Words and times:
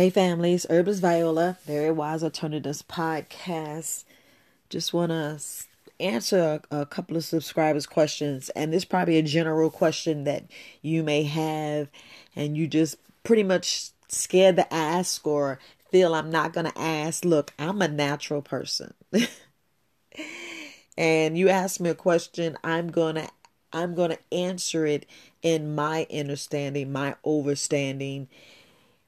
Hey 0.00 0.08
families, 0.08 0.64
Herbalist 0.70 1.02
Viola, 1.02 1.58
Very 1.66 1.90
Wise 1.90 2.24
Alternatives 2.24 2.80
podcast. 2.80 4.04
Just 4.70 4.94
want 4.94 5.12
to 5.12 5.38
answer 6.02 6.62
a, 6.70 6.80
a, 6.80 6.86
couple 6.86 7.18
of 7.18 7.24
subscribers' 7.24 7.84
questions, 7.84 8.48
and 8.56 8.72
this 8.72 8.78
is 8.78 8.84
probably 8.86 9.18
a 9.18 9.22
general 9.22 9.68
question 9.68 10.24
that 10.24 10.44
you 10.80 11.02
may 11.02 11.24
have, 11.24 11.90
and 12.34 12.56
you 12.56 12.66
just 12.66 12.96
pretty 13.24 13.42
much 13.42 13.90
scared 14.08 14.56
to 14.56 14.72
ask 14.72 15.26
or 15.26 15.58
feel 15.90 16.14
I'm 16.14 16.30
not 16.30 16.54
going 16.54 16.72
to 16.72 16.80
ask. 16.80 17.22
Look, 17.22 17.52
I'm 17.58 17.82
a 17.82 17.88
natural 17.88 18.40
person. 18.40 18.94
and 20.96 21.36
you 21.36 21.50
ask 21.50 21.78
me 21.78 21.90
a 21.90 21.94
question, 21.94 22.56
I'm 22.64 22.88
going 22.88 23.16
to 23.16 23.28
I'm 23.70 23.94
going 23.94 24.12
to 24.12 24.34
answer 24.34 24.86
it 24.86 25.04
in 25.42 25.74
my 25.74 26.06
understanding, 26.10 26.90
my 26.90 27.16
overstanding 27.22 28.28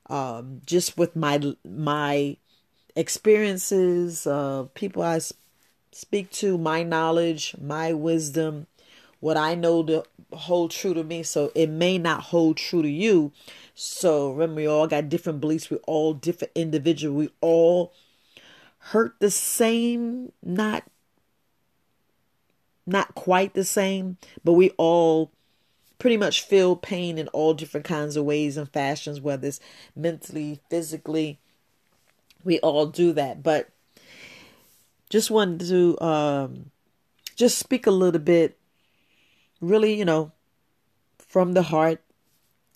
um, 0.09 0.61
just 0.67 0.97
with 0.97 1.17
my 1.17 1.41
my 1.65 2.37
experiences, 2.95 4.27
uh, 4.27 4.65
people 4.75 5.03
I 5.03 5.21
speak 5.93 6.31
to, 6.33 6.59
my 6.59 6.83
knowledge, 6.83 7.55
my 7.61 7.93
wisdom, 7.93 8.67
what 9.21 9.37
I 9.37 9.55
know 9.55 9.83
to 9.85 10.05
hold 10.33 10.71
true 10.71 10.95
to 10.95 11.05
me. 11.05 11.23
So 11.23 11.53
it 11.55 11.69
may 11.69 11.99
not 11.99 12.25
hold 12.25 12.57
true 12.57 12.83
to 12.83 12.89
you. 12.89 13.33
So 13.75 14.33
remember, 14.33 14.63
we 14.63 14.67
all 14.67 14.87
got 14.87 15.09
different 15.09 15.41
beliefs. 15.41 15.71
We 15.71 15.79
all 15.87 16.15
different 16.15 16.53
individual. 16.55 17.15
We 17.15 17.31
all 17.41 17.93
hurt 18.79 19.15
the 19.21 19.31
same, 19.31 20.33
not 20.43 20.85
not 22.85 23.15
quite 23.15 23.55
the 23.55 23.65
same, 23.65 24.17
but 24.43 24.55
we 24.55 24.71
all 24.71 25.31
pretty 26.03 26.17
much 26.17 26.43
feel 26.43 26.75
pain 26.75 27.17
in 27.17 27.29
all 27.29 27.55
different 27.55 27.87
kinds 27.87 28.17
of 28.17 28.25
ways 28.25 28.57
and 28.57 28.69
fashions, 28.73 29.21
whether 29.21 29.47
it's 29.47 29.61
mentally, 29.95 30.59
physically. 30.69 31.39
We 32.43 32.59
all 32.59 32.87
do 32.87 33.13
that. 33.13 33.45
But 33.45 33.69
just 35.11 35.31
wanted 35.31 35.69
to 35.69 36.01
um, 36.01 36.73
just 37.37 37.57
speak 37.57 37.87
a 37.87 37.93
little 37.93 38.21
bit, 38.21 38.59
really, 39.61 39.97
you 39.97 40.05
know, 40.05 40.33
from 41.21 41.53
the 41.53 41.63
heart, 41.63 42.03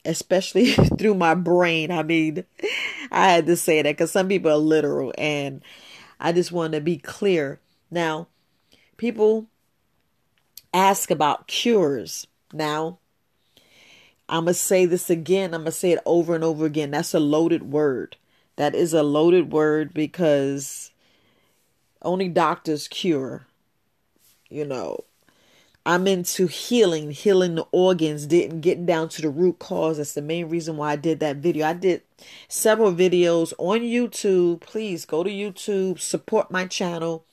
especially 0.05 0.71
through 0.97 1.15
my 1.15 1.35
brain. 1.35 1.91
I 1.91 2.05
mean, 2.05 2.45
I 3.11 3.33
had 3.33 3.47
to 3.47 3.57
say 3.57 3.83
that 3.83 3.91
because 3.91 4.13
some 4.13 4.29
people 4.29 4.53
are 4.53 4.57
literal, 4.57 5.13
and 5.19 5.63
I 6.21 6.31
just 6.31 6.53
want 6.53 6.75
to 6.75 6.81
be 6.81 6.97
clear. 6.97 7.59
Now, 7.91 8.29
people 8.97 9.49
ask 10.73 11.11
about 11.11 11.49
cures. 11.49 12.29
Now, 12.53 13.01
I'm 14.29 14.45
going 14.45 14.55
to 14.55 14.55
say 14.55 14.87
this 14.87 15.09
again. 15.09 15.55
I'm 15.55 15.63
going 15.63 15.67
to 15.67 15.73
say 15.73 15.93
it 15.93 16.03
over 16.05 16.35
and 16.35 16.43
over 16.43 16.67
again. 16.67 16.91
That's 16.91 17.15
a 17.15 17.21
loaded 17.21 17.71
word. 17.71 18.17
That 18.57 18.75
is 18.75 18.93
a 18.93 19.03
loaded 19.03 19.53
word 19.53 19.95
because 19.95 20.91
only 22.03 22.29
doctors 22.29 22.89
cure. 22.89 23.47
You 24.49 24.65
know, 24.65 25.05
I'm 25.85 26.09
into 26.09 26.49
healing, 26.49 27.13
healing 27.13 27.55
the 27.55 27.67
organs, 27.71 28.27
didn't 28.27 28.61
get 28.61 28.87
down 28.87 29.09
to 29.11 29.23
the 29.23 29.29
root 29.29 29.61
cause. 29.61 29.99
That's 29.99 30.15
the 30.15 30.23
main 30.23 30.49
reason 30.49 30.77
why 30.77 30.93
I 30.93 30.97
did 30.97 31.21
that 31.21 31.37
video. 31.37 31.67
I 31.67 31.75
did 31.75 32.03
several 32.49 32.93
videos 32.93 33.53
on 33.59 33.81
YouTube. 33.81 34.61
Please 34.63 35.05
go 35.05 35.23
to 35.23 35.31
YouTube, 35.31 36.01
support 36.01 36.51
my 36.51 36.67
channel, 36.67 37.25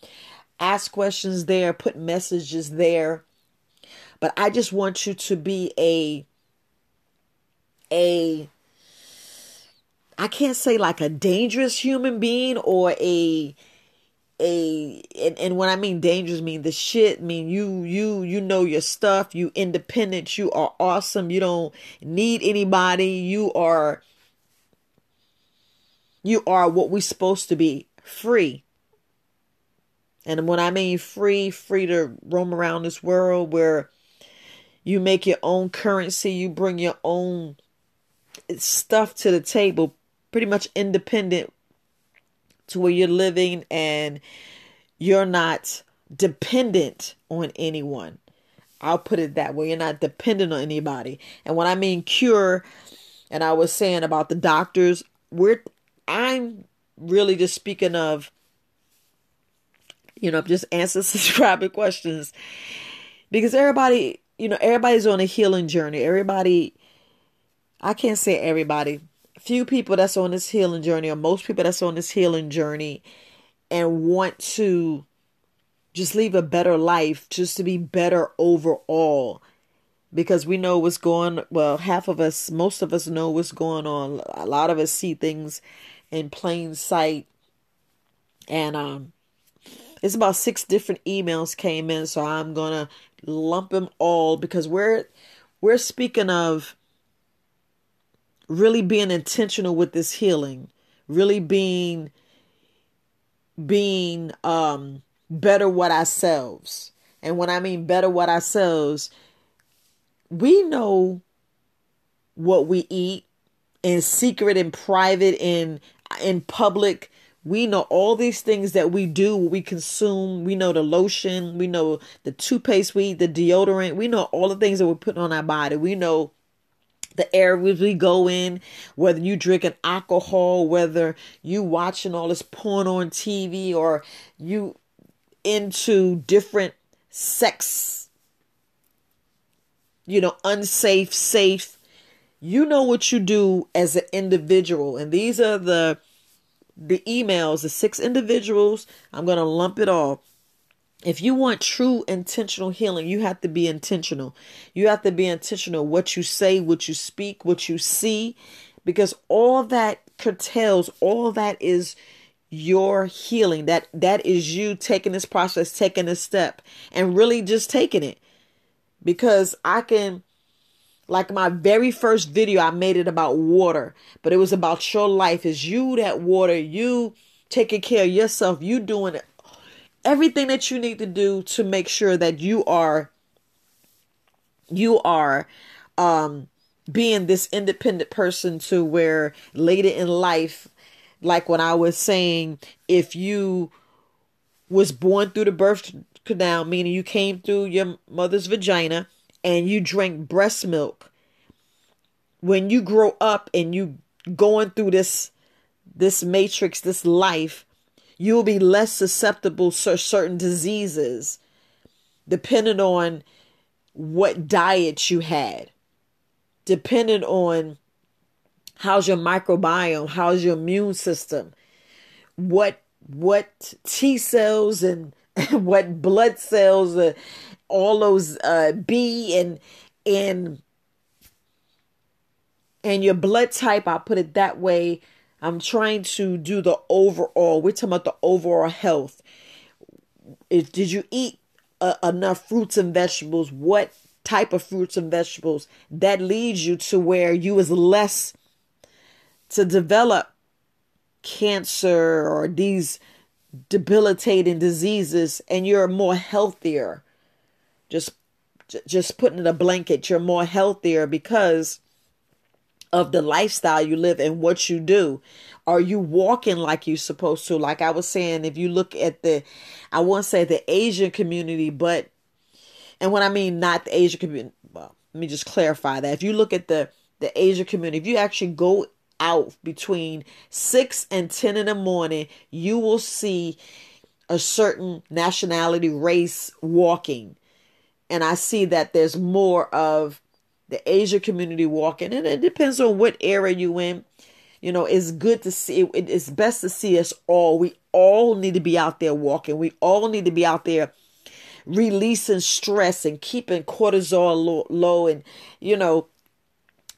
ask 0.60 0.92
questions 0.92 1.46
there, 1.46 1.74
put 1.74 1.96
messages 1.96 2.72
there. 2.72 3.24
But 4.20 4.34
I 4.38 4.52
just 4.52 4.72
want 4.72 5.08
you 5.08 5.16
to 5.16 5.36
be 5.36 5.74
a 5.78 6.26
a 7.94 8.50
I 10.18 10.28
can't 10.28 10.56
say 10.56 10.78
like 10.78 11.00
a 11.02 11.10
dangerous 11.10 11.78
human 11.78 12.20
being 12.20 12.58
or 12.58 12.92
a 12.92 13.56
a 14.40 15.04
and, 15.16 15.38
and 15.38 15.58
when 15.58 15.70
I 15.70 15.76
mean 15.76 16.00
dangerous 16.00 16.42
mean 16.42 16.64
the 16.64 16.72
shit 16.72 17.22
mean 17.22 17.48
you 17.48 17.84
you 17.84 18.24
you 18.24 18.42
know 18.42 18.64
your 18.66 18.82
stuff, 18.82 19.36
you 19.36 19.52
independent, 19.56 20.38
you 20.38 20.52
are 20.52 20.74
awesome, 20.80 21.30
you 21.30 21.40
don't 21.40 21.74
need 22.02 22.42
anybody, 22.44 23.12
you 23.12 23.54
are 23.54 24.02
you 26.24 26.44
are 26.48 26.70
what 26.70 26.90
we 26.90 27.02
supposed 27.02 27.50
to 27.50 27.56
be, 27.56 27.88
free. 28.02 28.64
And 30.26 30.48
when 30.48 30.60
I 30.60 30.72
mean 30.72 30.98
free, 30.98 31.50
free 31.50 31.86
to 31.88 32.14
roam 32.24 32.54
around 32.54 32.84
this 32.84 33.04
world 33.04 33.52
where 33.52 33.90
you 34.84 35.02
make 35.02 35.28
your 35.28 35.38
own 35.44 35.70
currency, 35.70 36.32
you 36.32 36.50
bring 36.50 36.80
your 36.80 36.98
own 37.04 37.58
stuff 38.58 39.16
to 39.16 39.32
the 39.32 39.42
table, 39.42 39.96
pretty 40.32 40.48
much 40.48 40.68
independent 40.76 41.52
to 42.68 42.80
where 42.80 42.92
you're 42.92 43.08
living 43.08 43.66
and 43.70 44.20
you're 44.98 45.26
not 45.26 45.84
dependent 46.16 47.16
on 47.30 47.52
anyone. 47.56 48.18
I'll 48.82 49.00
put 49.00 49.20
it 49.20 49.36
that 49.36 49.56
way. 49.56 49.70
You're 49.70 49.78
not 49.78 50.02
dependent 50.02 50.52
on 50.54 50.62
anybody. 50.62 51.20
And 51.46 51.56
when 51.56 51.68
I 51.68 51.76
mean 51.76 52.04
cure, 52.04 52.64
and 53.32 53.44
I 53.44 53.54
was 53.54 53.72
saying 53.72 54.04
about 54.04 54.30
the 54.30 54.36
doctors, 54.36 55.04
we're 55.32 55.64
I'm 56.08 56.66
really 56.98 57.36
just 57.36 57.56
speaking 57.56 57.96
of, 57.96 58.32
you 60.20 60.32
know, 60.32 60.42
just 60.42 60.66
answer 60.72 61.02
subscriber 61.02 61.70
questions 61.70 62.34
because 63.32 63.54
everybody, 63.56 64.20
you 64.38 64.50
know, 64.50 64.58
everybody's 64.62 65.08
on 65.08 65.20
a 65.20 65.26
healing 65.26 65.68
journey. 65.68 66.04
Everybody 66.04 66.74
I 67.84 67.94
can't 67.94 68.18
say 68.18 68.40
everybody, 68.40 69.02
few 69.38 69.66
people 69.66 69.98
that's 69.98 70.16
on 70.16 70.32
this 70.32 70.48
healing 70.48 70.84
journey, 70.84 71.10
or 71.10 71.18
most 71.18 71.46
people 71.46 71.66
that's 71.66 71.82
on 71.82 71.96
this 71.96 72.12
healing 72.12 72.50
journey 72.50 73.04
and 73.70 74.04
want 74.04 74.40
to 74.40 75.06
just 75.94 76.16
live 76.16 76.34
a 76.34 76.42
better 76.42 76.78
life, 76.78 77.28
just 77.30 77.58
to 77.58 77.64
be 77.64 77.78
better 77.78 78.32
overall. 78.38 79.44
Because 80.14 80.46
we 80.46 80.56
know 80.56 80.80
what's 80.80 80.98
going 80.98 81.44
well, 81.50 81.78
half 81.78 82.08
of 82.08 82.22
us, 82.22 82.50
most 82.50 82.82
of 82.82 82.94
us 82.94 83.08
know 83.08 83.30
what's 83.30 83.52
going 83.52 83.86
on. 83.86 84.22
A 84.34 84.46
lot 84.46 84.70
of 84.70 84.80
us 84.80 84.90
see 84.92 85.14
things 85.14 85.62
in 86.10 86.30
plain 86.30 86.76
sight. 86.76 87.28
And 88.48 88.78
um 88.78 89.12
it's 90.02 90.16
about 90.16 90.38
six 90.38 90.64
different 90.64 91.04
emails 91.04 91.58
came 91.58 91.90
in, 91.90 92.08
so 92.08 92.26
I'm 92.26 92.54
gonna 92.54 92.88
lump 93.26 93.72
them 93.72 93.90
all 94.00 94.38
because 94.38 94.70
we're 94.70 95.06
we're 95.60 95.78
speaking 95.78 96.30
of 96.30 96.78
really 98.48 98.82
being 98.82 99.12
intentional 99.12 99.76
with 99.76 99.94
this 99.94 100.12
healing, 100.12 100.70
really 101.08 101.40
being 101.40 102.12
being 103.66 104.32
um 104.44 105.02
better 105.30 105.70
what 105.70 105.92
ourselves. 105.92 106.92
And 107.22 107.38
when 107.38 107.50
I 107.50 107.60
mean 107.60 107.86
better 107.86 108.10
what 108.10 108.30
ourselves, 108.30 109.10
we 110.30 110.64
know 110.64 111.22
what 112.36 112.68
we 112.68 112.88
eat 112.90 113.26
in 113.84 114.02
secret 114.02 114.58
in 114.58 114.72
private 114.72 115.36
in 115.40 115.80
in 116.22 116.42
public. 116.42 117.12
We 117.46 117.68
know 117.68 117.82
all 117.90 118.16
these 118.16 118.42
things 118.42 118.72
that 118.72 118.92
we 118.92 119.06
do 119.06 119.36
we 119.36 119.62
consume. 119.62 120.44
We 120.46 120.56
know 120.56 120.74
the 120.74 120.84
lotion. 120.84 121.58
We 121.58 121.68
know 121.68 122.00
the 122.24 122.32
toothpaste 122.32 122.96
we 122.96 123.06
eat 123.06 123.20
the 123.20 123.28
deodorant. 123.28 123.96
We 123.96 124.08
know 124.08 124.24
all 124.24 124.50
the 124.50 124.56
things 124.56 124.80
that 124.80 124.88
we're 124.88 124.96
putting 124.96 125.22
on 125.22 125.34
our 125.34 125.44
body. 125.44 125.76
We 125.76 125.96
know 125.96 126.32
the 127.16 127.34
areas 127.36 127.80
we 127.80 127.94
go 127.94 128.28
in, 128.28 128.62
whether 128.96 129.20
you 129.20 129.36
drinking 129.36 129.74
alcohol, 129.84 130.68
whether 130.68 131.16
you 131.42 131.64
watching 131.64 132.16
all 132.16 132.28
this 132.28 132.42
porn 132.42 132.88
on 132.88 133.10
TV 133.10 133.74
or 133.74 134.04
you 134.38 134.78
into 135.44 136.24
different 136.28 136.74
sex, 137.10 138.10
you 140.06 140.22
know, 140.22 140.36
unsafe, 140.44 141.14
safe. 141.14 141.78
You 142.40 142.66
know 142.66 142.84
what 142.84 143.12
you 143.12 143.20
do 143.20 143.70
as 143.74 143.96
an 143.96 144.04
individual. 144.12 144.98
And 144.98 145.12
these 145.12 145.40
are 145.40 145.58
the 145.58 146.00
the 146.76 147.04
emails, 147.08 147.62
the 147.62 147.70
six 147.70 148.00
individuals. 148.00 148.88
I'm 149.14 149.26
gonna 149.26 149.46
lump 149.46 149.80
it 149.80 149.88
all 149.88 150.24
if 151.06 151.22
you 151.22 151.34
want 151.36 151.62
true 151.62 152.04
intentional 152.08 152.70
healing, 152.70 153.08
you 153.08 153.22
have 153.22 153.42
to 153.42 153.48
be 153.48 153.68
intentional. 153.68 154.36
You 154.74 154.88
have 154.88 155.02
to 155.04 155.12
be 155.12 155.28
intentional 155.28 155.86
what 155.86 156.16
you 156.16 156.24
say, 156.24 156.60
what 156.60 156.88
you 156.88 156.94
speak, 156.94 157.46
what 157.46 157.68
you 157.70 157.78
see, 157.78 158.36
because 158.86 159.14
all 159.28 159.64
that 159.64 160.02
curtails, 160.18 160.90
all 161.00 161.32
that 161.34 161.62
is 161.62 161.96
your 162.50 163.06
healing. 163.06 163.66
That 163.66 163.88
that 163.94 164.26
is 164.26 164.56
you 164.56 164.76
taking 164.76 165.12
this 165.12 165.26
process, 165.26 165.78
taking 165.78 166.08
a 166.08 166.16
step, 166.16 166.62
and 166.92 167.18
really 167.18 167.42
just 167.42 167.70
taking 167.70 168.04
it. 168.04 168.20
Because 169.04 169.56
I 169.66 169.82
can 169.82 170.24
like 171.08 171.32
my 171.32 171.50
very 171.50 171.92
first 171.92 172.30
video, 172.30 172.62
I 172.62 172.72
made 172.72 172.98
it 172.98 173.08
about 173.08 173.38
water, 173.38 173.94
but 174.22 174.32
it 174.32 174.38
was 174.38 174.54
about 174.54 174.94
your 174.94 175.10
life. 175.10 175.46
Is 175.46 175.68
you 175.68 175.96
that 175.98 176.22
water, 176.22 176.58
you 176.58 177.14
taking 177.50 177.82
care 177.82 178.06
of 178.06 178.10
yourself, 178.10 178.62
you 178.62 178.80
doing 178.80 179.16
it 179.16 179.26
everything 180.06 180.48
that 180.48 180.70
you 180.70 180.80
need 180.80 181.00
to 181.00 181.06
do 181.06 181.44
to 181.44 181.64
make 181.64 181.88
sure 181.88 182.18
that 182.18 182.40
you 182.40 182.64
are 182.66 183.12
you 184.70 185.00
are 185.02 185.48
um 185.98 186.48
being 186.92 187.26
this 187.28 187.48
independent 187.52 188.10
person 188.10 188.60
to 188.60 188.84
where 188.84 189.34
later 189.54 189.90
in 189.90 190.08
life, 190.08 190.68
like 191.22 191.48
when 191.48 191.62
I 191.62 191.74
was 191.74 191.98
saying, 191.98 192.60
if 192.88 193.16
you 193.16 193.72
was 194.70 194.92
born 194.92 195.30
through 195.30 195.46
the 195.46 195.52
birth 195.52 195.96
canal, 196.26 196.66
meaning 196.66 196.94
you 196.94 197.04
came 197.04 197.40
through 197.40 197.66
your 197.66 197.98
mother's 198.10 198.48
vagina 198.48 199.08
and 199.44 199.70
you 199.70 199.80
drank 199.80 200.28
breast 200.28 200.66
milk, 200.68 201.12
when 202.42 202.70
you 202.70 202.82
grow 202.82 203.16
up 203.22 203.50
and 203.54 203.74
you 203.74 203.98
going 204.36 204.72
through 204.72 204.92
this 204.92 205.32
this 205.96 206.24
matrix, 206.24 206.82
this 206.82 207.06
life, 207.06 207.66
you'll 208.24 208.44
be 208.44 208.58
less 208.58 208.90
susceptible 208.94 209.70
to 209.70 209.98
certain 209.98 210.38
diseases 210.38 211.40
depending 212.26 212.80
on 212.80 213.22
what 213.92 214.48
diet 214.48 215.12
you 215.12 215.20
had, 215.20 215.70
depending 216.64 217.22
on 217.26 217.78
how's 218.76 219.10
your 219.10 219.18
microbiome, 219.18 220.08
how's 220.08 220.42
your 220.42 220.54
immune 220.54 220.94
system, 220.94 221.54
what 222.38 222.82
what 223.08 223.74
T 223.86 224.18
cells 224.18 224.84
and 224.84 225.14
what 225.52 226.02
blood 226.02 226.40
cells, 226.40 226.96
uh, 226.96 227.12
all 227.68 228.00
those 228.00 228.38
uh, 228.38 228.72
B 228.72 229.38
and 229.38 229.60
and 230.06 230.62
and 232.86 233.04
your 233.04 233.16
blood 233.16 233.52
type. 233.52 233.86
I'll 233.86 234.00
put 234.00 234.18
it 234.18 234.34
that 234.36 234.60
way. 234.60 235.02
I'm 235.44 235.60
trying 235.60 236.04
to 236.04 236.38
do 236.38 236.62
the 236.62 236.80
overall. 236.88 237.62
We're 237.62 237.72
talking 237.72 237.90
about 237.90 238.06
the 238.06 238.16
overall 238.24 238.70
health. 238.70 239.22
If, 240.50 240.72
did 240.72 240.90
you 240.90 241.04
eat 241.12 241.38
uh, 241.82 241.96
enough 242.02 242.48
fruits 242.48 242.78
and 242.78 242.94
vegetables? 242.94 243.52
What 243.52 243.94
type 244.24 244.54
of 244.54 244.64
fruits 244.64 244.96
and 244.96 245.12
vegetables 245.12 245.68
that 245.92 246.22
leads 246.22 246.66
you 246.66 246.78
to 246.78 246.98
where 246.98 247.34
you 247.34 247.60
is 247.60 247.70
less 247.70 248.34
to 249.50 249.66
develop 249.66 250.32
cancer 251.24 252.26
or 252.28 252.48
these 252.48 253.00
debilitating 253.68 254.60
diseases 254.60 255.42
and 255.50 255.68
you're 255.68 255.88
more 255.88 256.16
healthier 256.16 257.04
just 257.90 258.12
just 258.88 259.18
putting 259.18 259.40
in 259.40 259.48
a 259.48 259.54
blanket 259.54 260.10
you're 260.10 260.20
more 260.20 260.46
healthier 260.46 261.06
because 261.06 261.80
of 262.94 263.12
the 263.12 263.24
lifestyle 263.24 263.82
you 263.82 263.98
live 263.98 264.20
and 264.20 264.40
what 264.40 264.70
you 264.70 264.80
do. 264.80 265.22
Are 265.66 265.80
you 265.82 266.00
walking 266.00 266.58
like 266.58 266.86
you're 266.86 266.96
supposed 266.96 267.48
to? 267.48 267.58
Like 267.58 267.82
I 267.82 267.90
was 267.90 268.08
saying, 268.08 268.46
if 268.46 268.58
you 268.58 268.70
look 268.70 268.96
at 268.96 269.24
the, 269.24 269.44
I 269.92 270.00
won't 270.02 270.26
say 270.26 270.44
the 270.44 270.64
Asian 270.72 271.10
community, 271.10 271.72
but, 271.72 272.10
and 273.02 273.12
when 273.12 273.24
I 273.24 273.30
mean 273.30 273.60
not 273.60 273.86
the 273.86 273.98
Asian 273.98 274.20
community, 274.20 274.56
well, 274.72 274.96
let 275.14 275.20
me 275.20 275.28
just 275.28 275.48
clarify 275.48 276.00
that. 276.00 276.14
If 276.14 276.22
you 276.22 276.34
look 276.34 276.54
at 276.54 276.68
the, 276.68 276.90
the 277.20 277.38
Asian 277.40 277.66
community, 277.66 277.98
if 277.98 278.06
you 278.08 278.18
actually 278.18 278.52
go 278.52 278.86
out 279.20 279.56
between 279.64 280.24
6 280.52 281.08
and 281.10 281.32
10 281.32 281.58
in 281.58 281.66
the 281.66 281.76
morning, 281.76 282.28
you 282.52 282.78
will 282.78 283.00
see 283.00 283.58
a 284.30 284.38
certain 284.38 285.02
nationality 285.10 285.90
race 285.90 286.52
walking. 286.62 287.38
And 288.10 288.24
I 288.24 288.36
see 288.36 288.66
that 288.66 288.94
there's 288.94 289.18
more 289.18 289.74
of 289.74 290.22
the 290.74 290.92
Asia 290.92 291.20
community 291.20 291.66
walking, 291.66 292.14
and 292.14 292.26
it 292.26 292.42
depends 292.42 292.80
on 292.80 292.98
what 292.98 293.16
area 293.22 293.56
you 293.56 293.80
in. 293.80 294.04
You 294.60 294.72
know, 294.72 294.86
it's 294.86 295.12
good 295.12 295.44
to 295.44 295.52
see. 295.52 295.90
It's 295.94 296.30
best 296.30 296.62
to 296.62 296.70
see 296.70 296.98
us 296.98 297.14
all. 297.28 297.60
We 297.60 297.76
all 297.92 298.36
need 298.36 298.56
to 298.56 298.60
be 298.60 298.78
out 298.78 299.00
there 299.00 299.14
walking. 299.14 299.58
We 299.58 299.74
all 299.80 300.10
need 300.10 300.26
to 300.26 300.32
be 300.32 300.46
out 300.46 300.66
there 300.66 300.92
releasing 301.66 302.40
stress 302.40 303.06
and 303.06 303.22
keeping 303.22 303.64
cortisol 303.64 304.44
low, 304.44 304.68
low 304.70 305.08
and 305.08 305.24
you 305.62 305.78
know 305.78 306.08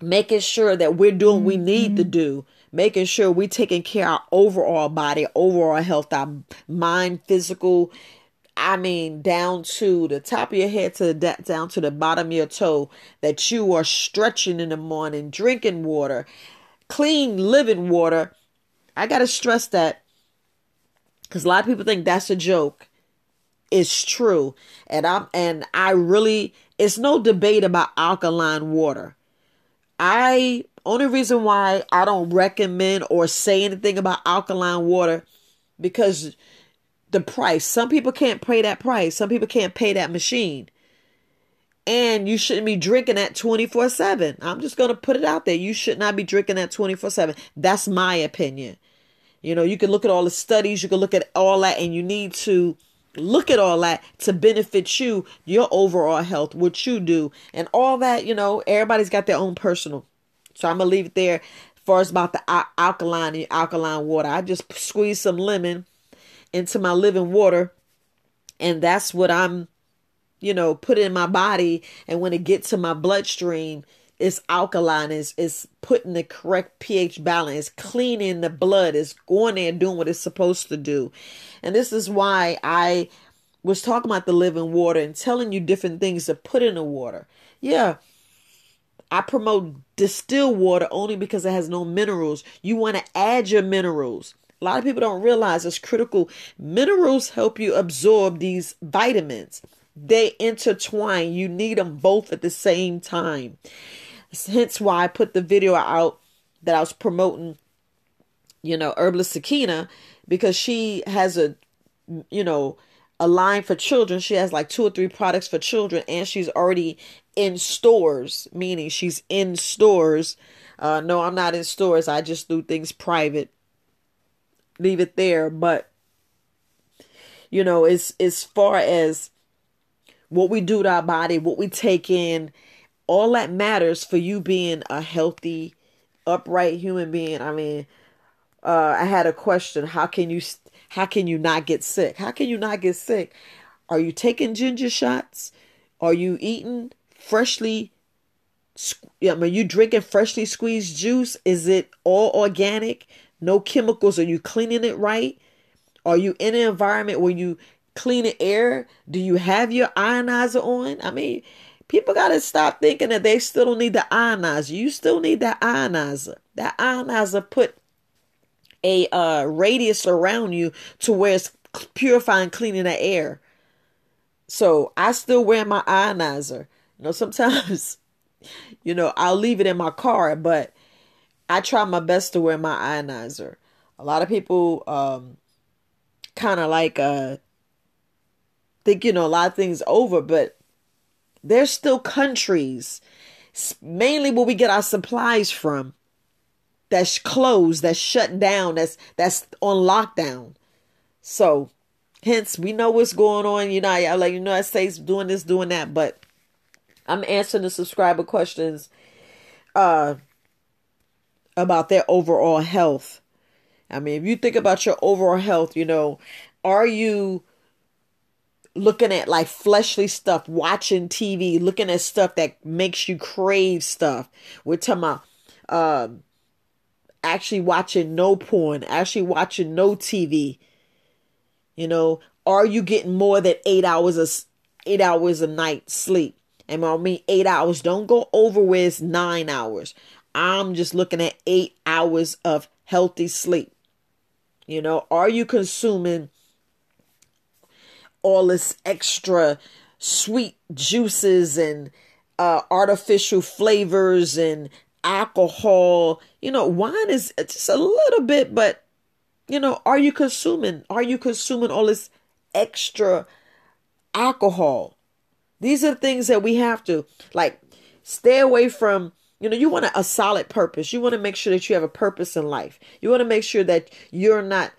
making 0.02 0.40
sure 0.40 0.76
that 0.76 0.96
we're 0.96 1.12
doing 1.12 1.36
what 1.38 1.44
we 1.46 1.58
need 1.58 1.96
to 1.96 2.02
mm-hmm. 2.02 2.10
do 2.10 2.46
making 2.72 3.06
sure 3.06 3.32
we're 3.32 3.48
taking 3.48 3.84
care 3.84 4.08
of 4.08 4.14
our 4.14 4.24
overall 4.32 4.90
body 4.90 5.28
overall 5.36 5.84
health 5.84 6.12
our 6.12 6.28
mind 6.68 7.20
physical 7.28 7.92
I 8.58 8.78
mean, 8.78 9.22
down 9.22 9.64
to 9.64 10.08
the 10.08 10.20
top 10.20 10.52
of 10.52 10.58
your 10.58 10.70
head 10.70 10.94
to 10.96 11.14
the 11.14 11.36
down 11.44 11.70
to 11.70 11.82
the 11.82 11.92
bottom 11.92 12.28
of 12.28 12.34
your 12.34 12.46
toe, 12.46 12.90
that 13.22 13.52
you 13.52 13.74
are 13.74 13.84
stretching 13.84 14.60
in 14.60 14.70
the 14.70 14.78
morning, 14.78 15.30
drinking 15.30 15.84
water, 15.84 16.26
clean 16.88 17.38
living 17.38 17.90
water. 17.90 18.34
I 18.96 19.08
gotta 19.08 19.28
stress 19.28 19.68
that 19.68 20.04
because 21.24 21.44
a 21.44 21.48
lot 21.48 21.62
of 21.62 21.66
people 21.66 21.84
think 21.84 22.06
that's 22.06 22.30
a 22.30 22.36
joke. 22.36 22.88
It's 23.72 24.06
true, 24.06 24.56
and 24.88 25.06
I'm 25.06 25.28
and 25.34 25.66
I 25.74 25.92
really 25.92 26.54
it's 26.78 26.98
no 26.98 27.22
debate 27.22 27.64
about 27.64 27.90
alkaline 27.98 28.72
water. 28.72 29.16
I 30.00 30.66
only 30.86 31.08
reason 31.08 31.44
why 31.44 31.84
I 31.92 32.06
don't 32.06 32.30
recommend 32.30 33.06
or 33.10 33.28
say 33.28 33.64
anything 33.64 33.98
about 33.98 34.20
alkaline 34.26 34.86
water 34.86 35.26
because 35.80 36.36
the 37.16 37.22
price. 37.22 37.66
Some 37.66 37.90
people 37.90 38.12
can't 38.12 38.42
pay 38.42 38.62
that 38.62 38.80
price. 38.80 39.16
Some 39.16 39.30
people 39.30 39.48
can't 39.48 39.74
pay 39.74 39.94
that 39.94 40.12
machine. 40.12 40.70
And 41.88 42.28
you 42.28 42.38
shouldn't 42.38 42.66
be 42.66 42.76
drinking 42.76 43.16
that 43.16 43.36
24 43.36 43.90
7. 43.90 44.38
I'm 44.42 44.60
just 44.60 44.76
going 44.76 44.90
to 44.90 44.96
put 44.96 45.16
it 45.16 45.24
out 45.24 45.46
there. 45.46 45.56
You 45.56 45.74
should 45.74 45.98
not 45.98 46.16
be 46.16 46.24
drinking 46.24 46.58
that 46.58 46.72
24 46.72 47.10
7. 47.10 47.36
That's 47.56 47.88
my 47.88 48.16
opinion. 48.16 48.78
You 49.42 49.56
know, 49.56 49.64
you 49.64 49.78
can 49.78 49.92
look 49.92 50.04
at 50.04 50.12
all 50.12 50.24
the 50.24 50.32
studies, 50.32 50.82
you 50.84 50.90
can 50.90 50.98
look 50.98 51.14
at 51.14 51.30
all 51.36 51.62
that, 51.62 51.78
and 51.80 51.94
you 51.94 52.02
need 52.02 52.34
to 52.34 52.76
look 53.16 53.50
at 53.52 53.60
all 53.60 53.80
that 53.82 54.04
to 54.20 54.34
benefit 54.34 55.00
you, 55.00 55.26
your 55.46 55.68
overall 55.72 56.24
health, 56.24 56.56
what 56.56 56.86
you 56.86 57.00
do, 57.00 57.32
and 57.54 57.68
all 57.72 58.00
that. 58.00 58.26
You 58.26 58.36
know, 58.36 58.62
everybody's 58.68 59.10
got 59.10 59.28
their 59.28 59.38
own 59.38 59.56
personal. 59.56 60.06
So 60.56 60.68
I'm 60.68 60.80
going 60.80 60.90
to 60.90 60.96
leave 60.96 61.06
it 61.06 61.16
there. 61.16 61.36
As 61.36 61.82
far 61.86 62.02
as 62.02 62.10
about 62.10 62.34
the 62.34 62.42
alkaline, 62.78 63.46
alkaline 63.52 64.08
water, 64.08 64.28
I 64.28 64.42
just 64.42 64.74
squeeze 64.74 65.22
some 65.22 65.38
lemon 65.38 65.86
into 66.56 66.80
my 66.80 66.94
living 66.94 67.34
water 67.34 67.74
and 68.62 68.82
that's 68.82 69.14
what 69.14 69.30
I'm 69.30 69.68
you 70.40 70.54
know 70.54 70.74
put 70.74 70.98
in 70.98 71.12
my 71.12 71.28
body. 71.28 71.84
And 72.08 72.22
when 72.22 72.32
it 72.32 72.46
gets 72.46 72.70
to 72.70 72.78
my 72.78 72.94
bloodstream 72.94 73.84
it's 74.18 74.40
alkaline 74.48 75.12
it's, 75.12 75.34
it's 75.38 75.68
putting 75.82 76.14
the 76.14 76.24
correct 76.24 76.80
pH 76.80 77.22
balance 77.22 77.68
cleaning 77.68 78.40
the 78.40 78.50
blood 78.50 78.96
it's 78.96 79.12
going 79.28 79.56
there 79.56 79.68
and 79.68 79.78
doing 79.78 79.98
what 79.98 80.08
it's 80.08 80.20
supposed 80.20 80.70
to 80.70 80.78
do. 80.78 81.12
And 81.62 81.76
this 81.76 81.92
is 81.92 82.10
why 82.10 82.58
I 82.64 83.10
was 83.62 83.82
talking 83.82 84.10
about 84.10 84.26
the 84.26 84.32
living 84.32 84.72
water 84.72 85.02
and 85.02 85.14
telling 85.14 85.52
you 85.52 85.60
different 85.60 86.00
things 86.00 86.28
to 86.28 86.36
put 86.36 86.64
in 86.64 86.76
the 86.76 86.84
water. 86.84 87.28
Yeah 87.60 87.98
I 89.12 89.22
promote 89.22 89.76
distilled 89.98 90.58
water 90.58 90.88
only 90.90 91.16
because 91.16 91.46
it 91.46 91.52
has 91.52 91.70
no 91.70 91.86
minerals. 91.86 92.44
You 92.62 92.76
want 92.78 92.98
to 92.98 93.04
add 93.14 93.50
your 93.50 93.62
minerals 93.62 94.36
a 94.62 94.66
lot 94.66 94.78
of 94.78 94.84
people 94.86 95.02
don't 95.02 95.22
realize 95.22 95.66
it's 95.66 95.80
critical. 95.80 96.30
Minerals 96.58 97.30
help 97.30 97.60
you 97.60 97.76
absorb 97.76 98.40
these 98.40 98.76
vitamins. 98.82 99.62
They 99.96 100.34
intertwine. 100.40 101.34
You 101.34 101.48
need 101.48 101.78
them 101.78 101.98
both 101.98 102.32
at 102.32 102.42
the 102.42 102.50
same 102.50 103.00
time. 103.00 103.58
Hence 104.48 104.82
why 104.82 105.04
I 105.04 105.08
put 105.08 105.34
the 105.34 105.42
video 105.42 105.76
out 105.76 106.20
that 106.64 106.76
I 106.76 106.80
was 106.80 106.94
promoting, 106.94 107.58
you 108.62 108.78
know, 108.78 108.94
Herbalist 108.98 109.32
Sakina, 109.32 109.88
because 110.28 110.56
she 110.56 111.04
has 111.06 111.38
a, 111.38 111.56
you 112.30 112.44
know, 112.44 112.78
a 113.20 113.28
line 113.28 113.64
for 113.64 113.76
children. 113.76 114.20
She 114.20 114.34
has 114.34 114.52
like 114.52 114.68
two 114.68 114.84
or 114.84 114.90
three 114.90 115.08
products 115.08 115.48
for 115.48 115.60
children, 115.60 116.04
and 116.08 116.28
she's 116.28 116.50
already 116.50 116.98
in 117.36 117.58
stores, 117.58 118.48
meaning 118.54 118.90
she's 118.90 119.24
in 119.30 119.56
stores. 119.56 120.36
Uh, 120.80 121.02
no, 121.02 121.22
I'm 121.22 121.36
not 121.36 121.56
in 121.56 121.64
stores. 121.64 122.08
I 122.08 122.22
just 122.22 122.50
do 122.50 122.62
things 122.62 122.92
private 122.92 123.50
leave 124.80 125.00
it 125.00 125.16
there. 125.16 125.50
But 125.50 125.92
you 127.50 127.64
know, 127.64 127.86
as 127.86 128.14
as 128.20 128.44
far 128.44 128.78
as 128.78 129.32
what 130.30 130.50
we 130.50 130.62
do 130.62 130.84
to 130.84 130.90
our 130.90 131.02
body, 131.04 131.38
what 131.38 131.58
we 131.58 131.68
take 131.68 132.10
in, 132.10 132.52
all 133.08 133.32
that 133.34 133.52
matters 133.52 134.04
for 134.04 134.18
you 134.18 134.42
being 134.42 134.84
a 134.90 135.02
healthy, 135.02 135.74
upright 136.26 136.80
human 136.80 137.12
being. 137.12 137.42
I 137.42 137.52
mean, 137.52 137.86
uh, 138.64 138.96
I 139.00 139.06
had 139.06 139.28
a 139.28 139.34
question: 139.34 139.86
How 139.86 140.08
can 140.08 140.30
you 140.30 140.42
how 140.90 141.06
can 141.06 141.28
you 141.28 141.38
not 141.38 141.66
get 141.66 141.84
sick? 141.84 142.18
How 142.18 142.32
can 142.32 142.48
you 142.48 142.58
not 142.58 142.82
get 142.82 142.96
sick? 142.96 143.34
Are 143.90 144.00
you 144.00 144.12
taking 144.12 144.56
ginger 144.56 144.90
shots? 144.90 145.52
Are 146.02 146.14
you 146.14 146.38
eating 146.40 146.92
freshly? 147.18 147.92
I 149.22 149.36
mean, 149.36 149.54
you 149.54 149.64
drinking 149.64 150.02
freshly 150.02 150.46
squeezed 150.46 150.98
juice? 150.98 151.38
Is 151.46 151.68
it 151.68 151.90
all 152.04 152.32
organic? 152.32 153.08
No 153.46 153.60
chemicals. 153.60 154.20
Are 154.20 154.24
you 154.24 154.40
cleaning 154.40 154.84
it 154.84 154.98
right? 154.98 155.38
Are 156.06 156.18
you 156.18 156.36
in 156.40 156.56
an 156.56 156.68
environment 156.68 157.22
where 157.22 157.32
you 157.32 157.58
clean 157.96 158.26
the 158.26 158.42
air? 158.42 158.88
Do 159.10 159.20
you 159.20 159.36
have 159.36 159.72
your 159.72 159.88
ionizer 159.90 160.64
on? 160.64 160.98
I 161.02 161.12
mean, 161.12 161.42
people 161.88 162.14
got 162.14 162.30
to 162.30 162.42
stop 162.42 162.82
thinking 162.82 163.10
that 163.10 163.24
they 163.24 163.40
still 163.40 163.66
don't 163.66 163.80
need 163.80 163.94
the 163.94 164.06
ionizer. 164.12 164.72
You 164.72 164.90
still 164.90 165.20
need 165.20 165.40
that 165.40 165.62
ionizer. 165.62 166.36
That 166.56 166.78
ionizer 166.78 167.50
put 167.50 167.76
a 168.84 169.08
uh, 169.08 169.46
radius 169.46 170.06
around 170.06 170.54
you 170.54 170.72
to 171.00 171.14
where 171.14 171.36
it's 171.36 171.52
purifying, 171.94 172.50
cleaning 172.50 172.84
the 172.84 173.02
air. 173.02 173.42
So 174.48 174.94
I 174.96 175.12
still 175.12 175.44
wear 175.44 175.66
my 175.66 175.82
ionizer. 175.82 176.68
You 177.00 177.06
know, 177.06 177.12
sometimes 177.12 177.98
you 178.84 178.94
know, 178.94 179.14
I'll 179.18 179.36
leave 179.36 179.60
it 179.60 179.68
in 179.68 179.78
my 179.78 179.90
car, 179.90 180.36
but 180.36 180.74
I 181.50 181.62
try 181.62 181.84
my 181.86 182.00
best 182.00 182.34
to 182.34 182.42
wear 182.42 182.58
my 182.58 182.76
ionizer. 182.76 183.56
A 184.00 184.04
lot 184.04 184.22
of 184.22 184.30
people 184.30 184.84
um 184.88 185.38
kind 186.36 186.60
of 186.60 186.70
like 186.70 187.00
uh 187.00 187.38
think 188.84 189.06
you 189.06 189.14
know 189.14 189.26
a 189.26 189.28
lot 189.28 189.48
of 189.48 189.56
things 189.56 189.82
over, 189.88 190.22
but 190.22 190.58
there's 191.44 191.72
still 191.72 192.00
countries 192.00 193.02
mainly 193.82 194.32
where 194.32 194.46
we 194.46 194.54
get 194.56 194.70
our 194.70 194.82
supplies 194.82 195.50
from 195.52 195.94
that's 196.90 197.20
closed, 197.20 197.84
that's 197.84 197.98
shut 197.98 198.40
down, 198.40 198.76
that's 198.76 198.98
that's 199.16 199.48
on 199.62 199.78
lockdown. 199.78 200.56
So 201.22 201.70
hence 202.24 202.60
we 202.60 202.74
know 202.74 202.90
what's 202.92 203.14
going 203.14 203.46
on. 203.46 203.72
You 203.72 203.82
know, 203.82 203.90
I 203.90 204.14
like 204.16 204.34
you 204.34 204.40
know, 204.40 204.52
United 204.52 204.68
States 204.68 204.98
doing 204.98 205.28
this, 205.28 205.44
doing 205.44 205.70
that, 205.70 205.94
but 205.94 206.20
I'm 207.08 207.24
answering 207.28 207.64
the 207.64 207.70
subscriber 207.70 208.24
questions 208.24 208.90
uh 209.76 210.16
about 211.58 211.90
their 211.90 212.04
overall 212.08 212.60
health. 212.60 213.22
I 213.90 214.00
mean, 214.00 214.22
if 214.22 214.28
you 214.28 214.36
think 214.36 214.56
about 214.56 214.86
your 214.86 214.98
overall 215.02 215.38
health, 215.38 215.76
you 215.76 215.86
know, 215.86 216.20
are 216.64 216.88
you 216.88 217.44
looking 218.74 219.14
at 219.14 219.28
like 219.28 219.48
fleshly 219.48 220.08
stuff, 220.08 220.50
watching 220.50 221.08
TV, 221.08 221.60
looking 221.60 221.90
at 221.90 222.02
stuff 222.02 222.36
that 222.36 222.64
makes 222.66 223.08
you 223.08 223.18
crave 223.18 223.84
stuff? 223.84 224.30
We're 224.64 224.78
talking 224.78 225.04
about 225.04 225.24
um 225.70 226.24
actually 227.24 227.62
watching 227.62 228.16
no 228.16 228.36
porn, 228.36 228.84
actually 228.84 229.24
watching 229.24 229.76
no 229.76 229.96
TV. 229.96 230.60
You 231.76 231.88
know, 231.88 232.20
are 232.46 232.66
you 232.66 232.82
getting 232.82 233.16
more 233.16 233.42
than 233.42 233.56
eight 233.66 233.86
hours 233.86 234.18
of 234.18 234.32
eight 234.86 235.02
hours 235.02 235.42
a 235.42 235.48
night 235.48 235.90
sleep? 235.90 236.38
And 236.68 236.84
I 236.86 236.98
mean 236.98 237.22
eight 237.28 237.46
hours. 237.46 237.82
Don't 237.82 238.08
go 238.08 238.30
over 238.34 238.62
with 238.62 239.02
nine 239.02 239.50
hours. 239.50 239.94
I'm 240.36 240.74
just 240.76 240.94
looking 240.94 241.22
at 241.22 241.36
eight 241.48 241.78
hours 241.86 242.36
of 242.44 242.68
healthy 242.84 243.30
sleep. 243.30 243.72
You 244.68 244.82
know, 244.82 245.08
are 245.10 245.30
you 245.30 245.46
consuming 245.46 246.30
all 248.22 248.48
this 248.48 248.76
extra 248.86 249.58
sweet 249.98 250.58
juices 250.74 251.58
and 251.58 251.90
uh, 252.38 252.62
artificial 252.70 253.42
flavors 253.42 254.38
and 254.38 254.70
alcohol? 255.06 256.22
You 256.42 256.52
know, 256.52 256.68
wine 256.68 257.10
is 257.10 257.34
just 257.38 257.70
a 257.70 257.78
little 257.78 258.22
bit, 258.22 258.54
but 258.54 258.84
you 259.48 259.60
know, 259.60 259.82
are 259.86 260.00
you 260.00 260.12
consuming? 260.12 260.84
Are 260.90 261.04
you 261.04 261.18
consuming 261.18 261.72
all 261.72 261.86
this 261.86 262.10
extra 262.54 263.26
alcohol? 264.14 264.98
These 265.62 265.86
are 265.86 265.96
things 265.96 266.28
that 266.28 266.44
we 266.44 266.56
have 266.56 266.84
to 266.86 267.06
like 267.34 267.62
stay 268.04 268.40
away 268.40 268.68
from 268.68 269.14
you 269.46 269.50
know, 269.52 269.58
you 269.58 269.70
want 269.70 269.86
a, 269.86 270.00
a 270.00 270.04
solid 270.04 270.50
purpose. 270.50 270.92
You 270.92 271.00
want 271.02 271.14
to 271.14 271.20
make 271.20 271.36
sure 271.36 271.54
that 271.54 271.70
you 271.70 271.76
have 271.76 271.84
a 271.84 271.88
purpose 271.88 272.36
in 272.36 272.48
life. 272.48 272.80
You 273.00 273.12
want 273.12 273.22
to 273.22 273.28
make 273.28 273.44
sure 273.44 273.64
that 273.64 273.92
you're 274.10 274.42
not 274.42 274.72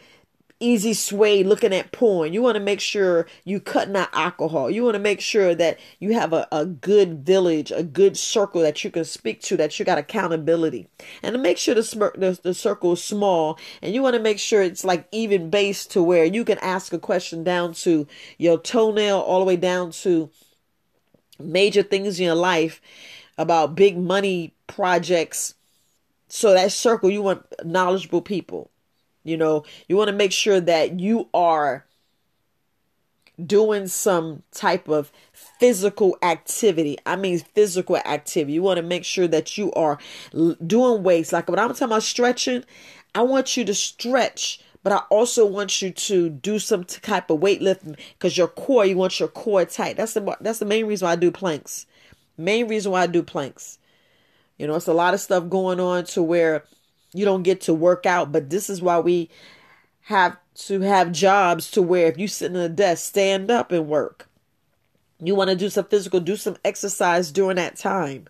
easy 0.59 0.93
sway 0.93 1.45
looking 1.45 1.73
at 1.73 1.93
porn. 1.93 2.33
You 2.33 2.43
want 2.43 2.57
to 2.57 2.61
make 2.61 2.81
sure 2.81 3.29
you 3.45 3.61
cutting 3.61 3.95
out 3.95 4.09
alcohol. 4.13 4.69
You 4.69 4.83
want 4.83 4.97
to 4.97 5.01
make 5.01 5.21
sure 5.21 5.55
that 5.55 5.79
you 6.01 6.15
have 6.15 6.33
a, 6.33 6.49
a 6.51 6.67
good 6.67 7.25
village, 7.25 7.71
a 7.71 7.85
good 7.85 8.17
circle 8.17 8.61
that 8.63 8.83
you 8.83 8.91
can 8.91 9.05
speak 9.05 9.41
to, 9.43 9.57
that 9.57 9.79
you 9.79 9.85
got 9.85 9.99
accountability. 9.99 10.89
And 11.23 11.35
to 11.35 11.39
make 11.39 11.59
sure 11.59 11.77
the, 11.77 11.83
the, 12.17 12.41
the 12.43 12.55
circle 12.55 12.95
is 12.95 13.05
small 13.05 13.57
and 13.83 13.95
you 13.95 14.03
want 14.03 14.17
to 14.17 14.23
make 14.23 14.41
sure 14.41 14.63
it's 14.63 14.85
like 14.85 15.07
even 15.13 15.49
based 15.49 15.93
to 15.93 16.03
where 16.03 16.25
you 16.25 16.45
can 16.45 16.59
ask 16.59 16.93
a 16.93 16.99
question 16.99 17.45
down 17.45 17.73
to 17.75 18.09
your 18.37 18.59
toenail 18.59 19.21
all 19.21 19.39
the 19.39 19.45
way 19.45 19.57
down 19.57 19.93
to 19.93 20.29
major 21.39 21.85
things 21.85 22.19
in 22.19 22.27
your 22.27 22.35
life 22.35 22.81
about 23.39 23.75
big 23.75 23.97
money 23.99 24.55
projects. 24.67 25.55
So 26.29 26.53
that 26.55 26.73
circle, 26.73 27.11
you 27.11 27.23
want 27.23 27.45
knowledgeable 27.65 28.23
people. 28.23 28.71
You 29.25 29.37
know, 29.37 29.65
you 29.89 29.97
want 29.97 30.09
to 30.09 30.15
make 30.15 30.33
sure 30.33 30.61
that 30.61 31.01
you 31.01 31.29
are 31.35 31.85
doing 33.45 33.87
some 33.87 34.43
type 34.53 34.89
of 34.89 35.13
physical 35.33 36.17
activity. 36.23 36.97
I 37.05 37.17
mean, 37.17 37.39
physical 37.39 37.97
activity. 37.97 38.55
You 38.55 38.63
want 38.63 38.79
to 38.79 38.83
make 38.83 39.05
sure 39.05 39.29
that 39.29 39.59
you 39.59 39.73
are 39.73 39.99
doing 40.67 41.03
weights. 41.03 41.33
Like 41.33 41.49
when 41.49 41.59
I'm 41.59 41.69
talking 41.69 41.87
about 41.87 42.03
stretching, 42.03 42.65
I 43.15 43.23
want 43.23 43.57
you 43.57 43.65
to 43.65 43.75
stretch, 43.75 44.61
but 44.83 44.93
I 44.93 44.99
also 45.11 45.45
want 45.45 45.83
you 45.83 45.91
to 45.91 46.29
do 46.29 46.59
some 46.59 46.85
type 46.85 47.31
of 47.31 47.41
weightlifting 47.41 47.99
because 48.13 48.39
your 48.39 48.49
core, 48.49 48.87
you 48.87 48.97
want 48.97 49.19
your 49.19 49.29
core 49.29 49.65
tight. 49.65 49.97
That's 49.97 50.15
the 50.15 50.37
that's 50.41 50.59
the 50.59 50.67
main 50.67 50.87
reason 50.87 51.07
why 51.07 51.13
I 51.13 51.17
do 51.17 51.31
planks. 51.31 51.87
Main 52.39 52.69
reason 52.69 52.93
why 52.93 53.03
I 53.03 53.07
do 53.07 53.23
planks. 53.23 53.79
You 54.59 54.67
know, 54.67 54.75
it's 54.75 54.89
a 54.89 54.95
lot 54.95 55.15
of 55.15 55.21
stuff 55.21 55.49
going 55.49 55.81
on 55.81 56.05
to 56.07 56.23
where 56.23 56.65
you 57.13 57.25
don't 57.25 57.43
get 57.43 57.63
to 57.63 57.75
work 57.75 58.07
out, 58.07 58.33
but 58.33 58.51
this 58.51 58.69
is 58.71 58.83
why 58.83 58.99
we 58.99 59.31
have 60.03 60.37
to 60.55 60.81
have 60.81 61.13
jobs 61.13 61.71
to 61.73 61.83
where 61.83 62.07
if 62.07 62.19
you 62.19 62.29
sit 62.29 62.51
in 62.51 62.57
a 62.57 62.69
desk, 62.69 63.07
stand 63.07 63.51
up 63.51 63.73
and 63.73 63.89
work. 63.89 64.29
You 65.19 65.35
want 65.35 65.51
to 65.51 65.57
do 65.57 65.69
some 65.69 65.87
physical, 65.87 66.21
do 66.21 66.37
some 66.37 66.57
exercise 66.65 67.33
during 67.33 67.57
that 67.57 67.77
time. 67.77 68.27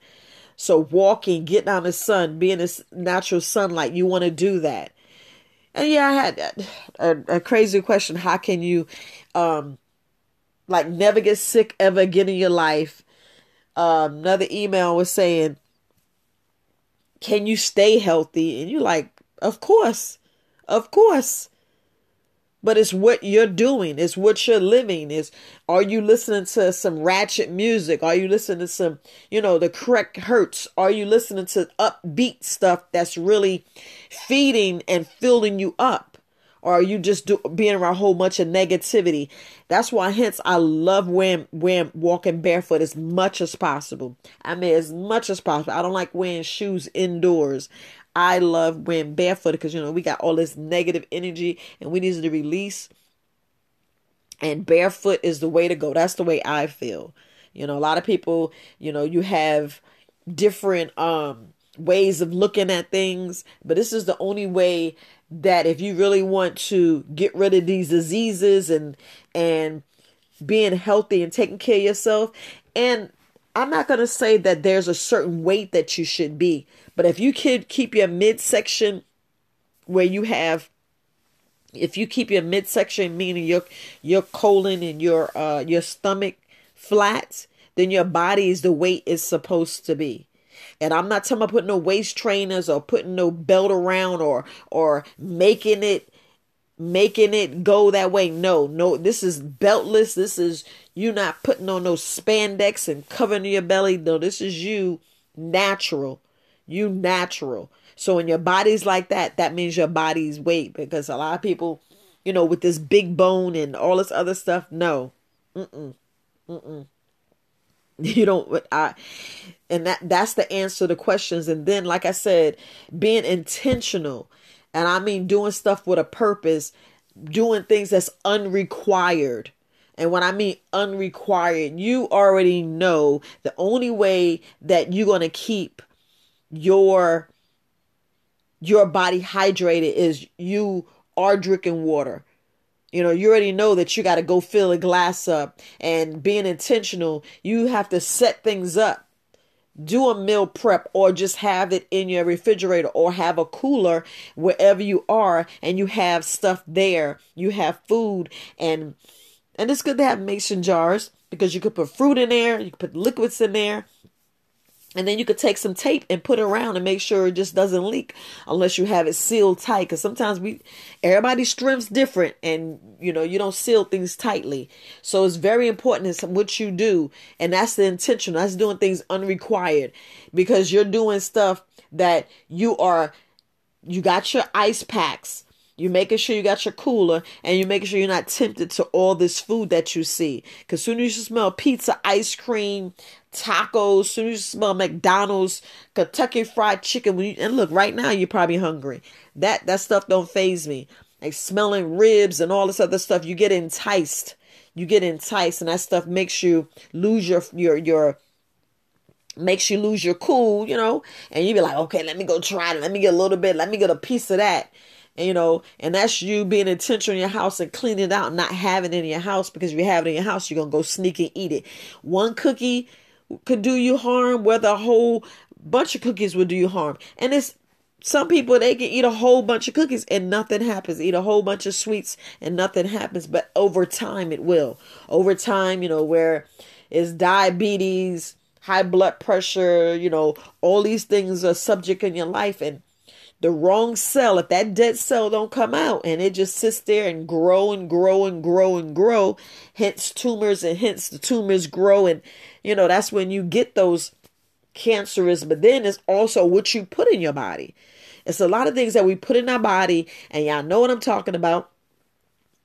So 0.56 0.78
walking, 0.78 1.44
getting 1.44 1.68
out 1.68 1.78
in 1.78 1.84
the 1.84 1.92
sun, 1.92 2.38
being 2.38 2.60
in 2.60 2.68
natural 2.92 3.40
sunlight, 3.40 3.92
you 3.92 4.06
want 4.06 4.24
to 4.24 4.30
do 4.30 4.60
that. 4.60 4.92
And 5.74 5.88
yeah, 5.88 6.06
I 6.06 6.12
had 6.12 6.66
a, 6.98 7.36
a, 7.36 7.40
crazy 7.40 7.82
question. 7.82 8.16
How 8.16 8.38
can 8.38 8.62
you, 8.62 8.86
um, 9.34 9.76
like 10.68 10.88
never 10.88 11.20
get 11.20 11.36
sick 11.36 11.76
ever 11.78 12.00
again 12.00 12.30
in 12.30 12.36
your 12.36 12.50
life 12.50 13.02
um, 13.76 14.18
another 14.18 14.46
email 14.50 14.96
was 14.96 15.10
saying, 15.10 15.56
Can 17.20 17.46
you 17.46 17.56
stay 17.56 17.98
healthy? 17.98 18.62
And 18.62 18.70
you're 18.70 18.80
like, 18.80 19.20
Of 19.40 19.60
course, 19.60 20.18
of 20.66 20.90
course. 20.90 21.48
But 22.62 22.78
it's 22.78 22.92
what 22.92 23.22
you're 23.22 23.46
doing, 23.46 23.98
it's 23.98 24.16
what 24.16 24.48
you're 24.48 24.58
living. 24.58 25.10
Is 25.12 25.30
are 25.68 25.82
you 25.82 26.00
listening 26.00 26.46
to 26.46 26.72
some 26.72 27.00
ratchet 27.00 27.50
music? 27.50 28.02
Are 28.02 28.14
you 28.16 28.26
listening 28.26 28.60
to 28.60 28.68
some, 28.68 28.98
you 29.30 29.40
know, 29.40 29.58
the 29.58 29.68
correct 29.68 30.16
hertz? 30.16 30.66
Are 30.76 30.90
you 30.90 31.06
listening 31.06 31.46
to 31.46 31.68
upbeat 31.78 32.42
stuff 32.42 32.84
that's 32.90 33.16
really 33.16 33.64
feeding 34.10 34.82
and 34.88 35.06
filling 35.06 35.60
you 35.60 35.76
up? 35.78 36.15
Or 36.66 36.72
are 36.72 36.82
you 36.82 36.98
just 36.98 37.26
do, 37.26 37.40
being 37.54 37.76
around 37.76 37.92
a 37.92 37.96
whole 37.96 38.14
bunch 38.14 38.40
of 38.40 38.48
negativity? 38.48 39.28
That's 39.68 39.92
why, 39.92 40.10
hence, 40.10 40.40
I 40.44 40.56
love 40.56 41.06
wearing, 41.06 41.46
wearing 41.52 41.92
walking 41.94 42.40
barefoot 42.40 42.82
as 42.82 42.96
much 42.96 43.40
as 43.40 43.54
possible. 43.54 44.16
I 44.42 44.56
mean, 44.56 44.74
as 44.74 44.92
much 44.92 45.30
as 45.30 45.40
possible. 45.40 45.72
I 45.72 45.80
don't 45.80 45.92
like 45.92 46.12
wearing 46.12 46.42
shoes 46.42 46.88
indoors. 46.92 47.68
I 48.16 48.40
love 48.40 48.88
wearing 48.88 49.14
barefoot 49.14 49.52
because 49.52 49.74
you 49.74 49.80
know 49.80 49.92
we 49.92 50.02
got 50.02 50.18
all 50.18 50.34
this 50.34 50.56
negative 50.56 51.06
energy 51.12 51.60
and 51.80 51.92
we 51.92 52.00
need 52.00 52.20
to 52.20 52.30
release. 52.30 52.88
And 54.40 54.66
barefoot 54.66 55.20
is 55.22 55.38
the 55.38 55.48
way 55.48 55.68
to 55.68 55.76
go. 55.76 55.94
That's 55.94 56.14
the 56.14 56.24
way 56.24 56.42
I 56.44 56.66
feel. 56.66 57.14
You 57.52 57.68
know, 57.68 57.78
a 57.78 57.80
lot 57.80 57.96
of 57.96 58.02
people, 58.02 58.52
you 58.80 58.92
know, 58.92 59.04
you 59.04 59.20
have 59.20 59.80
different 60.34 60.98
um 60.98 61.52
ways 61.78 62.20
of 62.20 62.32
looking 62.32 62.70
at 62.70 62.90
things, 62.90 63.44
but 63.64 63.76
this 63.76 63.92
is 63.92 64.06
the 64.06 64.16
only 64.18 64.46
way 64.46 64.96
that 65.30 65.66
if 65.66 65.80
you 65.80 65.94
really 65.94 66.22
want 66.22 66.56
to 66.56 67.04
get 67.14 67.34
rid 67.34 67.54
of 67.54 67.66
these 67.66 67.88
diseases 67.88 68.70
and 68.70 68.96
and 69.34 69.82
being 70.44 70.76
healthy 70.76 71.22
and 71.22 71.32
taking 71.32 71.58
care 71.58 71.76
of 71.76 71.82
yourself 71.82 72.30
and 72.74 73.10
I'm 73.54 73.70
not 73.70 73.88
going 73.88 74.00
to 74.00 74.06
say 74.06 74.36
that 74.36 74.62
there's 74.62 74.86
a 74.86 74.94
certain 74.94 75.42
weight 75.42 75.72
that 75.72 75.96
you 75.96 76.04
should 76.04 76.38
be, 76.38 76.66
but 76.94 77.06
if 77.06 77.18
you 77.18 77.32
could 77.32 77.68
keep 77.68 77.94
your 77.94 78.06
midsection 78.06 79.02
where 79.86 80.04
you 80.04 80.24
have 80.24 80.68
if 81.72 81.96
you 81.96 82.06
keep 82.06 82.30
your 82.30 82.42
midsection 82.42 83.16
meaning 83.16 83.44
your 83.44 83.64
your 84.02 84.22
colon 84.22 84.82
and 84.82 85.00
your 85.02 85.36
uh 85.36 85.60
your 85.66 85.82
stomach 85.82 86.36
flat, 86.74 87.46
then 87.74 87.90
your 87.90 88.04
body 88.04 88.50
is 88.50 88.62
the 88.62 88.72
weight 88.72 89.02
is 89.06 89.22
supposed 89.22 89.84
to 89.86 89.94
be. 89.94 90.26
And 90.80 90.92
I'm 90.92 91.08
not 91.08 91.24
talking 91.24 91.38
about 91.38 91.50
putting 91.50 91.68
no 91.68 91.76
waist 91.76 92.16
trainers 92.16 92.68
or 92.68 92.80
putting 92.80 93.14
no 93.14 93.30
belt 93.30 93.70
around 93.70 94.20
or 94.20 94.44
or 94.70 95.04
making 95.18 95.82
it 95.82 96.08
making 96.78 97.34
it 97.34 97.64
go 97.64 97.90
that 97.90 98.12
way. 98.12 98.30
No, 98.30 98.66
no, 98.66 98.96
this 98.96 99.22
is 99.22 99.42
beltless. 99.42 100.14
This 100.14 100.38
is 100.38 100.64
you 100.94 101.12
not 101.12 101.42
putting 101.42 101.68
on 101.68 101.84
no 101.84 101.94
spandex 101.94 102.88
and 102.88 103.08
covering 103.08 103.44
your 103.44 103.62
belly. 103.62 103.96
No, 103.96 104.18
this 104.18 104.40
is 104.40 104.62
you 104.62 105.00
natural. 105.36 106.20
You 106.66 106.88
natural. 106.88 107.70
So 107.94 108.16
when 108.16 108.28
your 108.28 108.38
body's 108.38 108.84
like 108.84 109.08
that, 109.08 109.36
that 109.38 109.54
means 109.54 109.76
your 109.76 109.86
body's 109.88 110.38
weight 110.38 110.74
because 110.74 111.08
a 111.08 111.16
lot 111.16 111.34
of 111.34 111.42
people, 111.42 111.80
you 112.24 112.32
know, 112.32 112.44
with 112.44 112.60
this 112.60 112.78
big 112.78 113.16
bone 113.16 113.56
and 113.56 113.74
all 113.74 113.96
this 113.96 114.12
other 114.12 114.34
stuff, 114.34 114.66
no. 114.70 115.12
Mm-mm. 115.54 115.94
Mm-mm. 116.48 116.86
You 117.98 118.26
don't 118.26 118.62
I 118.70 118.94
and 119.70 119.86
that 119.86 119.98
that's 120.02 120.34
the 120.34 120.50
answer 120.52 120.80
to 120.80 120.88
the 120.88 120.96
questions 120.96 121.48
and 121.48 121.66
then 121.66 121.84
like 121.84 122.04
i 122.04 122.12
said 122.12 122.56
being 122.98 123.24
intentional 123.24 124.30
and 124.74 124.88
i 124.88 124.98
mean 124.98 125.26
doing 125.26 125.52
stuff 125.52 125.86
with 125.86 125.98
a 125.98 126.04
purpose 126.04 126.72
doing 127.24 127.62
things 127.64 127.90
that's 127.90 128.10
unrequired 128.24 129.50
And 129.98 130.10
when 130.10 130.22
I 130.22 130.32
mean 130.32 130.56
unrequired, 130.72 131.80
you 131.80 132.08
already 132.10 132.62
know 132.62 133.22
the 133.42 133.54
only 133.58 133.90
way 133.90 134.42
that 134.62 134.92
you're 134.92 135.06
going 135.06 135.22
to 135.22 135.28
keep 135.28 135.82
your 136.50 137.28
your 138.60 138.86
body 138.86 139.20
hydrated 139.22 139.94
is 139.94 140.26
you 140.38 140.86
are 141.16 141.36
drinking 141.36 141.84
water. 141.84 142.24
You 142.92 143.02
know, 143.02 143.10
you 143.10 143.28
already 143.30 143.52
know 143.52 143.74
that 143.74 143.96
you 143.96 144.02
got 144.02 144.16
to 144.16 144.22
go 144.22 144.40
fill 144.40 144.72
a 144.72 144.78
glass 144.78 145.28
up 145.28 145.60
and 145.80 146.22
being 146.22 146.46
intentional, 146.46 147.24
you 147.42 147.66
have 147.66 147.88
to 147.90 148.00
set 148.00 148.42
things 148.44 148.76
up. 148.76 149.05
Do 149.82 150.08
a 150.08 150.18
meal 150.18 150.46
prep 150.46 150.88
or 150.92 151.12
just 151.12 151.36
have 151.36 151.72
it 151.72 151.86
in 151.90 152.08
your 152.08 152.24
refrigerator 152.24 152.88
or 152.88 153.12
have 153.12 153.38
a 153.38 153.44
cooler 153.44 154.04
wherever 154.34 154.82
you 154.82 155.04
are 155.08 155.46
and 155.62 155.78
you 155.78 155.86
have 155.86 156.24
stuff 156.24 156.62
there. 156.66 157.18
You 157.34 157.50
have 157.50 157.80
food 157.86 158.30
and 158.58 158.94
and 159.56 159.70
it's 159.70 159.82
good 159.82 159.98
to 159.98 160.04
have 160.04 160.20
mason 160.20 160.62
jars 160.62 161.10
because 161.30 161.54
you 161.54 161.60
could 161.60 161.74
put 161.74 161.94
fruit 161.94 162.18
in 162.18 162.28
there, 162.28 162.60
you 162.60 162.70
could 162.70 162.78
put 162.80 162.96
liquids 162.96 163.40
in 163.40 163.52
there, 163.52 163.86
and 164.96 165.06
then 165.06 165.18
you 165.18 165.24
could 165.24 165.38
take 165.38 165.58
some 165.58 165.74
tape 165.74 166.04
and 166.08 166.24
put 166.24 166.38
it 166.38 166.42
around 166.42 166.76
and 166.76 166.84
make 166.84 167.00
sure 167.00 167.26
it 167.26 167.32
just 167.32 167.54
doesn't 167.54 167.84
leak 167.84 168.14
unless 168.48 168.78
you 168.78 168.86
have 168.86 169.06
it 169.06 169.14
sealed 169.14 169.58
tight. 169.58 169.82
Because 169.82 170.00
sometimes 170.00 170.40
we, 170.40 170.60
everybody's 171.02 171.50
strength's 171.50 171.88
different 171.88 172.34
and, 172.42 172.80
you 172.98 173.12
know, 173.12 173.22
you 173.22 173.38
don't 173.38 173.54
seal 173.54 173.84
things 173.84 174.16
tightly. 174.16 174.70
So 175.02 175.24
it's 175.24 175.36
very 175.36 175.68
important 175.68 176.08
is 176.08 176.20
what 176.22 176.58
you 176.58 176.70
do. 176.70 177.10
And 177.38 177.52
that's 177.52 177.76
the 177.76 177.84
intention. 177.84 178.34
That's 178.34 178.56
doing 178.56 178.78
things 178.78 179.02
unrequired 179.10 179.92
because 180.34 180.72
you're 180.72 180.84
doing 180.84 181.20
stuff 181.20 181.62
that 181.92 182.28
you 182.48 182.76
are, 182.78 183.12
you 183.82 184.00
got 184.00 184.32
your 184.32 184.44
ice 184.54 184.82
packs 184.82 185.44
you're 185.76 185.90
making 185.90 186.18
sure 186.18 186.34
you 186.34 186.42
got 186.42 186.64
your 186.64 186.72
cooler 186.72 187.22
and 187.44 187.58
you're 187.58 187.68
making 187.68 187.88
sure 187.88 187.98
you're 187.98 188.08
not 188.08 188.28
tempted 188.28 188.70
to 188.70 188.84
all 188.84 189.14
this 189.14 189.40
food 189.40 189.70
that 189.70 189.94
you 189.94 190.04
see. 190.04 190.42
Because 190.60 190.82
soon 190.82 191.00
as 191.00 191.16
you 191.16 191.22
smell 191.22 191.52
pizza, 191.52 192.00
ice 192.02 192.34
cream, 192.34 192.94
tacos, 193.36 194.06
soon 194.06 194.28
as 194.28 194.32
you 194.32 194.38
smell 194.38 194.74
McDonald's, 194.74 195.62
Kentucky 195.94 196.44
Fried 196.44 196.82
Chicken, 196.82 197.18
you, 197.18 197.34
and 197.38 197.56
look, 197.56 197.70
right 197.70 197.94
now 197.94 198.10
you're 198.10 198.28
probably 198.28 198.56
hungry. 198.56 199.02
That 199.34 199.66
that 199.66 199.80
stuff 199.80 200.06
don't 200.06 200.28
faze 200.28 200.66
me. 200.66 200.88
Like 201.20 201.32
smelling 201.32 201.96
ribs 201.96 202.40
and 202.40 202.52
all 202.52 202.66
this 202.66 202.80
other 202.80 202.98
stuff, 202.98 203.24
you 203.24 203.34
get 203.34 203.52
enticed. 203.52 204.34
You 204.74 204.86
get 204.86 205.02
enticed, 205.02 205.62
and 205.62 205.68
that 205.68 205.80
stuff 205.80 206.06
makes 206.06 206.42
you 206.42 206.68
lose 206.92 207.28
your 207.28 207.42
your 207.52 207.76
your 207.76 208.18
makes 209.36 209.68
you 209.70 209.78
lose 209.78 210.04
your 210.04 210.14
cool, 210.14 210.66
you 210.68 210.76
know, 210.76 211.02
and 211.30 211.46
you 211.46 211.54
be 211.54 211.60
like, 211.60 211.76
okay, 211.76 212.02
let 212.02 212.16
me 212.16 212.24
go 212.24 212.40
try 212.40 212.74
it. 212.74 212.80
Let 212.80 212.90
me 212.90 213.00
get 213.00 213.14
a 213.14 213.16
little 213.16 213.36
bit. 213.36 213.56
Let 213.56 213.70
me 213.70 213.76
get 213.76 213.90
a 213.90 213.96
piece 213.96 214.30
of 214.30 214.38
that 214.38 214.72
you 215.18 215.32
know, 215.32 215.62
and 215.80 215.94
that's 215.94 216.20
you 216.22 216.44
being 216.44 216.68
intentional 216.68 217.14
in 217.14 217.20
your 217.20 217.28
house 217.28 217.60
and 217.60 217.72
cleaning 217.72 218.06
it 218.06 218.12
out, 218.12 218.34
not 218.34 218.52
having 218.52 218.92
it 218.92 218.98
in 218.98 219.10
your 219.10 219.20
house 219.20 219.50
because 219.50 219.72
if 219.72 219.78
you 219.78 219.84
have 219.84 220.06
it 220.06 220.10
in 220.10 220.14
your 220.16 220.24
house, 220.24 220.50
you're 220.50 220.58
gonna 220.58 220.70
go 220.70 220.82
sneak 220.82 221.18
and 221.18 221.30
eat 221.34 221.52
it. 221.52 221.66
One 222.02 222.34
cookie 222.34 222.88
could 223.44 223.62
do 223.62 223.74
you 223.74 223.96
harm, 223.96 224.44
whether 224.44 224.68
a 224.68 224.76
whole 224.76 225.24
bunch 225.64 225.94
of 225.94 226.00
cookies 226.00 226.36
would 226.36 226.48
do 226.48 226.56
you 226.56 226.68
harm. 226.68 226.98
And 227.18 227.32
it's 227.34 227.56
some 228.02 228.28
people 228.28 228.58
they 228.58 228.74
can 228.74 228.88
eat 228.88 229.04
a 229.04 229.10
whole 229.10 229.42
bunch 229.42 229.66
of 229.66 229.74
cookies 229.74 230.04
and 230.04 230.30
nothing 230.30 230.62
happens. 230.62 231.00
Eat 231.00 231.14
a 231.14 231.22
whole 231.22 231.42
bunch 231.42 231.66
of 231.66 231.74
sweets 231.74 232.16
and 232.40 232.54
nothing 232.54 232.86
happens. 232.86 233.26
But 233.26 233.50
over 233.56 233.84
time 233.84 234.30
it 234.30 234.44
will. 234.44 234.78
Over 235.08 235.34
time, 235.34 235.82
you 235.82 235.88
know, 235.88 236.04
where 236.04 236.46
is 236.90 237.12
diabetes, 237.12 238.36
high 238.60 238.84
blood 238.84 239.18
pressure, 239.18 239.96
you 239.96 240.10
know, 240.10 240.34
all 240.60 240.82
these 240.82 241.04
things 241.04 241.44
are 241.44 241.54
subject 241.54 242.04
in 242.04 242.14
your 242.14 242.26
life 242.26 242.60
and 242.60 242.82
the 243.40 243.50
wrong 243.50 243.96
cell, 243.96 244.38
if 244.38 244.48
that 244.48 244.74
dead 244.74 244.96
cell 244.96 245.28
don't 245.28 245.50
come 245.50 245.74
out 245.74 246.02
and 246.04 246.22
it 246.22 246.34
just 246.34 246.56
sits 246.56 246.80
there 246.80 247.08
and 247.08 247.28
grow 247.28 247.72
and 247.72 247.88
grow 247.88 248.24
and 248.24 248.42
grow 248.42 248.78
and 248.78 248.94
grow, 248.94 249.36
hence 249.74 250.10
tumors 250.10 250.64
and 250.64 250.78
hence 250.78 251.08
the 251.08 251.18
tumors 251.18 251.66
grow 251.66 252.06
and 252.06 252.22
you 252.64 252.74
know 252.74 252.88
that's 252.88 253.12
when 253.12 253.30
you 253.30 253.42
get 253.42 253.74
those 253.74 254.12
cancerous. 254.74 255.44
But 255.44 255.62
then 255.62 255.84
it's 255.84 255.98
also 256.06 256.46
what 256.46 256.74
you 256.74 256.86
put 256.86 257.08
in 257.12 257.20
your 257.20 257.32
body. 257.32 257.74
It's 258.24 258.40
a 258.40 258.48
lot 258.48 258.66
of 258.66 258.74
things 258.74 258.94
that 258.94 259.04
we 259.04 259.14
put 259.14 259.36
in 259.36 259.48
our 259.48 259.58
body, 259.58 260.08
and 260.30 260.44
y'all 260.44 260.62
know 260.62 260.80
what 260.80 260.90
I'm 260.90 261.00
talking 261.00 261.34
about. 261.34 261.70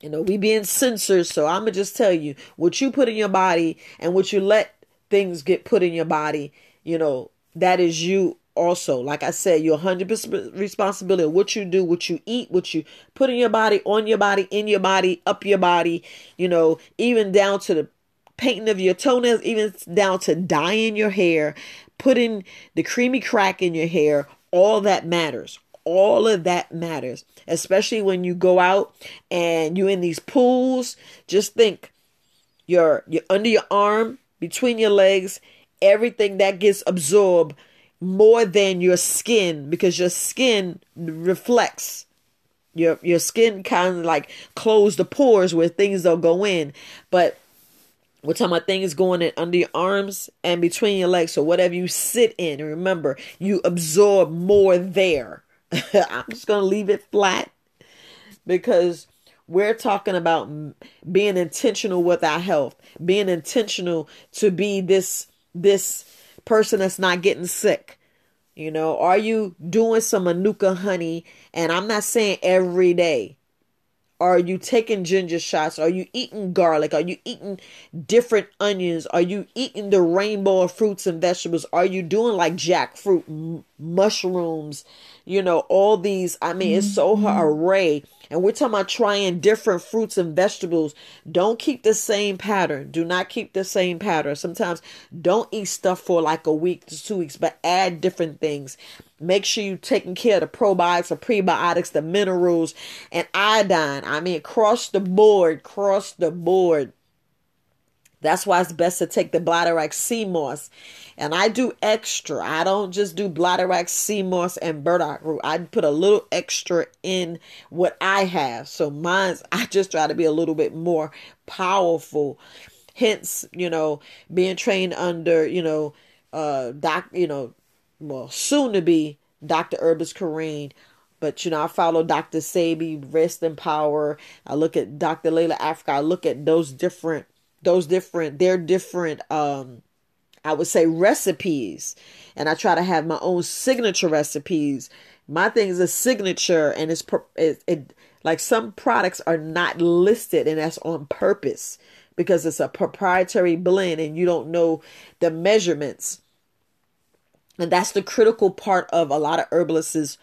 You 0.00 0.08
know, 0.08 0.22
we 0.22 0.36
being 0.36 0.64
censored, 0.64 1.26
so 1.26 1.46
I'm 1.46 1.62
gonna 1.62 1.72
just 1.72 1.96
tell 1.96 2.12
you 2.12 2.34
what 2.56 2.80
you 2.80 2.90
put 2.90 3.08
in 3.08 3.14
your 3.14 3.28
body 3.28 3.78
and 4.00 4.14
what 4.14 4.32
you 4.32 4.40
let 4.40 4.74
things 5.10 5.42
get 5.42 5.64
put 5.64 5.82
in 5.82 5.92
your 5.92 6.04
body. 6.04 6.52
You 6.82 6.98
know, 6.98 7.30
that 7.54 7.78
is 7.78 8.04
you 8.04 8.36
also 8.54 9.00
like 9.00 9.22
i 9.22 9.30
said 9.30 9.62
you're 9.62 9.78
100% 9.78 10.58
responsibility 10.58 11.24
of 11.24 11.32
what 11.32 11.56
you 11.56 11.64
do 11.64 11.82
what 11.82 12.08
you 12.10 12.20
eat 12.26 12.50
what 12.50 12.74
you 12.74 12.84
put 13.14 13.30
in 13.30 13.36
your 13.36 13.48
body 13.48 13.80
on 13.84 14.06
your 14.06 14.18
body 14.18 14.46
in 14.50 14.68
your 14.68 14.80
body 14.80 15.22
up 15.26 15.44
your 15.44 15.58
body 15.58 16.02
you 16.36 16.48
know 16.48 16.78
even 16.98 17.32
down 17.32 17.58
to 17.58 17.74
the 17.74 17.88
painting 18.36 18.68
of 18.68 18.80
your 18.80 18.94
toenails 18.94 19.42
even 19.42 19.72
down 19.94 20.18
to 20.18 20.34
dyeing 20.34 20.96
your 20.96 21.10
hair 21.10 21.54
putting 21.98 22.44
the 22.74 22.82
creamy 22.82 23.20
crack 23.20 23.62
in 23.62 23.74
your 23.74 23.86
hair 23.86 24.26
all 24.52 24.82
that 24.82 25.06
matters. 25.06 25.58
All 25.84 26.28
of 26.28 26.44
that 26.44 26.72
matters 26.72 27.24
especially 27.48 28.02
when 28.02 28.22
you 28.22 28.36
go 28.36 28.60
out 28.60 28.94
and 29.32 29.76
you're 29.76 29.88
in 29.88 30.00
these 30.00 30.20
pools. 30.20 30.96
Just 31.26 31.54
think 31.54 31.92
you're 32.66 33.02
you're 33.08 33.24
under 33.28 33.48
your 33.48 33.64
arm 33.68 34.18
between 34.38 34.78
your 34.78 34.90
legs 34.90 35.40
everything 35.80 36.38
that 36.38 36.60
gets 36.60 36.84
absorbed 36.86 37.56
more 38.02 38.44
than 38.44 38.80
your 38.80 38.96
skin 38.96 39.70
because 39.70 39.98
your 39.98 40.10
skin 40.10 40.80
reflects. 40.96 42.06
Your 42.74 42.98
your 43.02 43.18
skin 43.18 43.62
kind 43.62 43.98
of 43.98 44.04
like 44.04 44.30
close 44.56 44.96
the 44.96 45.04
pores 45.04 45.54
where 45.54 45.68
things 45.68 46.02
don't 46.02 46.20
go 46.20 46.44
in. 46.44 46.72
But 47.10 47.38
we're 48.22 48.34
talking 48.34 48.56
about 48.56 48.66
things 48.66 48.94
going 48.94 49.22
in 49.22 49.32
under 49.36 49.58
your 49.58 49.68
arms 49.74 50.30
and 50.42 50.60
between 50.60 50.98
your 50.98 51.08
legs. 51.08 51.32
So 51.32 51.42
whatever 51.42 51.74
you 51.74 51.86
sit 51.86 52.34
in 52.38 52.64
remember 52.64 53.16
you 53.38 53.60
absorb 53.64 54.30
more 54.30 54.78
there. 54.78 55.44
I'm 55.72 56.24
just 56.30 56.46
gonna 56.46 56.66
leave 56.66 56.88
it 56.90 57.04
flat 57.12 57.50
because 58.46 59.06
we're 59.46 59.74
talking 59.74 60.16
about 60.16 60.48
being 61.10 61.36
intentional 61.36 62.02
with 62.02 62.24
our 62.24 62.40
health 62.40 62.74
being 63.04 63.28
intentional 63.28 64.08
to 64.32 64.50
be 64.50 64.80
this 64.80 65.26
this 65.54 66.04
person 66.44 66.80
that's 66.80 66.98
not 66.98 67.22
getting 67.22 67.46
sick? 67.46 67.98
You 68.54 68.70
know, 68.70 68.98
are 68.98 69.18
you 69.18 69.54
doing 69.70 70.02
some 70.02 70.24
manuka 70.24 70.74
honey? 70.74 71.24
And 71.54 71.72
I'm 71.72 71.88
not 71.88 72.04
saying 72.04 72.38
every 72.42 72.94
day. 72.94 73.36
Are 74.20 74.38
you 74.38 74.56
taking 74.56 75.02
ginger 75.02 75.40
shots? 75.40 75.80
Are 75.80 75.88
you 75.88 76.06
eating 76.12 76.52
garlic? 76.52 76.94
Are 76.94 77.00
you 77.00 77.16
eating 77.24 77.58
different 78.06 78.46
onions? 78.60 79.04
Are 79.06 79.20
you 79.20 79.46
eating 79.56 79.90
the 79.90 80.00
rainbow 80.00 80.60
of 80.60 80.70
fruits 80.70 81.08
and 81.08 81.20
vegetables? 81.20 81.66
Are 81.72 81.84
you 81.84 82.02
doing 82.04 82.36
like 82.36 82.54
jackfruit, 82.54 83.24
m- 83.28 83.64
mushrooms? 83.80 84.84
You 85.24 85.42
know, 85.42 85.60
all 85.68 85.96
these. 85.96 86.36
I 86.42 86.52
mean, 86.52 86.78
it's 86.78 86.94
so 86.94 87.16
mm-hmm. 87.16 87.26
array. 87.26 88.04
And 88.30 88.42
we're 88.42 88.52
talking 88.52 88.74
about 88.74 88.88
trying 88.88 89.40
different 89.40 89.82
fruits 89.82 90.16
and 90.16 90.34
vegetables. 90.34 90.94
Don't 91.30 91.58
keep 91.58 91.82
the 91.82 91.94
same 91.94 92.38
pattern. 92.38 92.90
Do 92.90 93.04
not 93.04 93.28
keep 93.28 93.52
the 93.52 93.62
same 93.62 93.98
pattern. 93.98 94.36
Sometimes 94.36 94.80
don't 95.20 95.48
eat 95.52 95.66
stuff 95.66 96.00
for 96.00 96.22
like 96.22 96.46
a 96.46 96.54
week 96.54 96.86
to 96.86 97.02
two 97.02 97.18
weeks, 97.18 97.36
but 97.36 97.58
add 97.62 98.00
different 98.00 98.40
things. 98.40 98.76
Make 99.20 99.44
sure 99.44 99.62
you're 99.62 99.76
taking 99.76 100.14
care 100.14 100.36
of 100.36 100.40
the 100.40 100.46
probiotics, 100.58 101.08
the 101.08 101.16
prebiotics, 101.16 101.92
the 101.92 102.02
minerals, 102.02 102.74
and 103.12 103.28
iodine. 103.34 104.02
I 104.04 104.20
mean, 104.20 104.36
across 104.36 104.88
the 104.88 105.00
board, 105.00 105.62
cross 105.62 106.12
the 106.12 106.30
board. 106.30 106.92
That's 108.22 108.46
why 108.46 108.60
it's 108.60 108.72
best 108.72 108.98
to 109.00 109.06
take 109.06 109.32
the 109.32 109.40
Bladderwrack 109.40 109.92
sea 109.92 110.24
moss. 110.24 110.70
And 111.18 111.34
I 111.34 111.48
do 111.48 111.72
extra. 111.82 112.42
I 112.42 112.64
don't 112.64 112.92
just 112.92 113.16
do 113.16 113.28
Bladderwrack 113.28 113.88
sea 113.88 114.22
moss 114.22 114.56
and 114.56 114.82
burdock 114.82 115.20
root. 115.22 115.40
I 115.44 115.58
put 115.58 115.84
a 115.84 115.90
little 115.90 116.26
extra 116.32 116.86
in 117.02 117.38
what 117.70 117.96
I 118.00 118.24
have. 118.24 118.68
So 118.68 118.90
mine's, 118.90 119.42
I 119.52 119.66
just 119.66 119.90
try 119.90 120.06
to 120.06 120.14
be 120.14 120.24
a 120.24 120.32
little 120.32 120.54
bit 120.54 120.74
more 120.74 121.10
powerful. 121.46 122.38
Hence, 122.94 123.44
you 123.52 123.68
know, 123.68 124.00
being 124.32 124.56
trained 124.56 124.94
under, 124.94 125.46
you 125.46 125.62
know, 125.62 125.94
uh, 126.32 126.72
doc, 126.72 127.08
you 127.12 127.26
know, 127.26 127.54
well, 128.00 128.28
soon 128.28 128.72
to 128.72 128.82
be 128.82 129.18
Dr. 129.44 129.76
Herbis 129.78 130.14
Corrine. 130.14 130.72
But 131.20 131.44
you 131.44 131.52
know, 131.52 131.62
I 131.62 131.68
follow 131.68 132.02
Dr. 132.02 132.38
Sebi, 132.38 133.00
Rest 133.12 133.44
in 133.44 133.54
Power. 133.54 134.18
I 134.44 134.54
look 134.54 134.76
at 134.76 134.98
Dr. 134.98 135.30
Llaila 135.30 135.56
Africa. 135.60 135.92
I 135.92 136.00
look 136.00 136.26
at 136.26 136.44
those 136.44 136.72
different, 136.72 137.26
those 137.62 137.86
different, 137.86 138.38
they're 138.38 138.58
different 138.58 139.20
um 139.30 139.82
I 140.44 140.54
would 140.54 140.66
say 140.66 140.86
recipes. 140.86 141.94
And 142.34 142.48
I 142.48 142.54
try 142.54 142.74
to 142.74 142.82
have 142.82 143.06
my 143.06 143.18
own 143.20 143.44
signature 143.44 144.08
recipes. 144.08 144.90
My 145.28 145.48
thing 145.48 145.68
is 145.68 145.78
a 145.78 145.86
signature 145.86 146.72
and 146.72 146.90
it's 146.90 147.04
it, 147.36 147.62
it 147.66 147.94
like 148.24 148.40
some 148.40 148.72
products 148.72 149.20
are 149.26 149.38
not 149.38 149.80
listed 149.80 150.48
and 150.48 150.58
that's 150.58 150.78
on 150.78 151.06
purpose 151.06 151.78
because 152.16 152.44
it's 152.44 152.60
a 152.60 152.68
proprietary 152.68 153.56
blend 153.56 154.00
and 154.00 154.16
you 154.16 154.26
don't 154.26 154.48
know 154.48 154.82
the 155.20 155.30
measurements 155.30 156.20
and 157.58 157.70
that's 157.70 157.92
the 157.92 158.02
critical 158.02 158.50
part 158.50 158.88
of 158.92 159.10
a 159.10 159.18
lot 159.18 159.38
of 159.38 159.46
herbalists' 159.50 160.18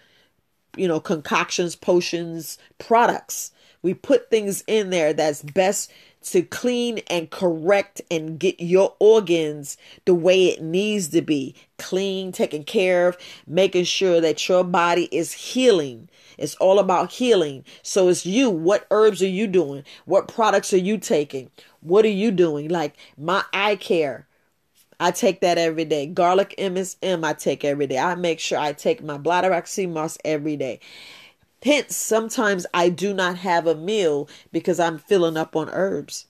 you 0.75 0.88
know, 0.88 0.99
concoctions, 0.99 1.75
potions, 1.75 2.58
products. 2.78 3.52
We 3.82 3.93
put 3.93 4.30
things 4.30 4.63
in 4.67 4.89
there 4.89 5.13
that's 5.13 5.41
best 5.41 5.91
to 6.21 6.41
clean 6.41 6.99
and 7.08 7.29
correct 7.29 8.01
and 8.12 8.39
get 8.39 8.60
your 8.60 8.95
organs 8.99 9.77
the 10.05 10.13
way 10.13 10.47
it 10.47 10.62
needs 10.62 11.10
to 11.10 11.21
be 11.21 11.55
clean, 11.77 12.32
taken 12.32 12.63
care 12.63 13.08
of, 13.08 13.17
making 13.47 13.86
sure 13.86 14.19
that 14.21 14.47
your 14.47 14.63
body 14.63 15.08
is 15.12 15.32
healing. 15.32 16.10
It's 16.38 16.55
all 16.55 16.79
about 16.79 17.12
healing. 17.12 17.63
So 17.84 18.10
it's 18.10 18.25
you. 18.25 18.49
What 18.49 18.86
herbs 18.91 19.21
are 19.21 19.27
you 19.27 19.47
doing? 19.47 19.84
What 20.05 20.27
products 20.27 20.73
are 20.73 20.77
you 20.77 20.97
taking? 20.97 21.51
What 21.82 22.05
are 22.05 22.10
you 22.10 22.32
doing? 22.32 22.69
Like 22.69 22.97
my 23.17 23.43
eye 23.53 23.75
care. 23.75 24.27
I 25.01 25.12
take 25.12 25.39
that 25.41 25.58
every 25.58 25.86
day. 25.86 26.08
Garlic 26.08 26.53
MSM 26.58 27.23
I 27.23 27.32
take 27.34 27.63
every 27.63 27.88
day. 27.88 27.97
I 27.97 28.15
make 28.15 28.39
sure 28.39 28.58
I 28.58 28.73
take 28.73 29.01
my 29.01 29.17
bladder 29.17 29.62
sea 29.65 29.86
moss 29.86 30.17
every 30.25 30.58
day. 30.58 30.82
Hence, 31.63 31.95
sometimes 31.95 32.65
I 32.74 32.89
do 32.89 33.13
not 33.13 33.38
have 33.38 33.67
a 33.67 33.76
meal 33.76 34.30
because 34.52 34.80
I'm 34.80 34.98
filling 34.98 35.38
up 35.38 35.56
on 35.56 35.69
herbs. 35.69 36.26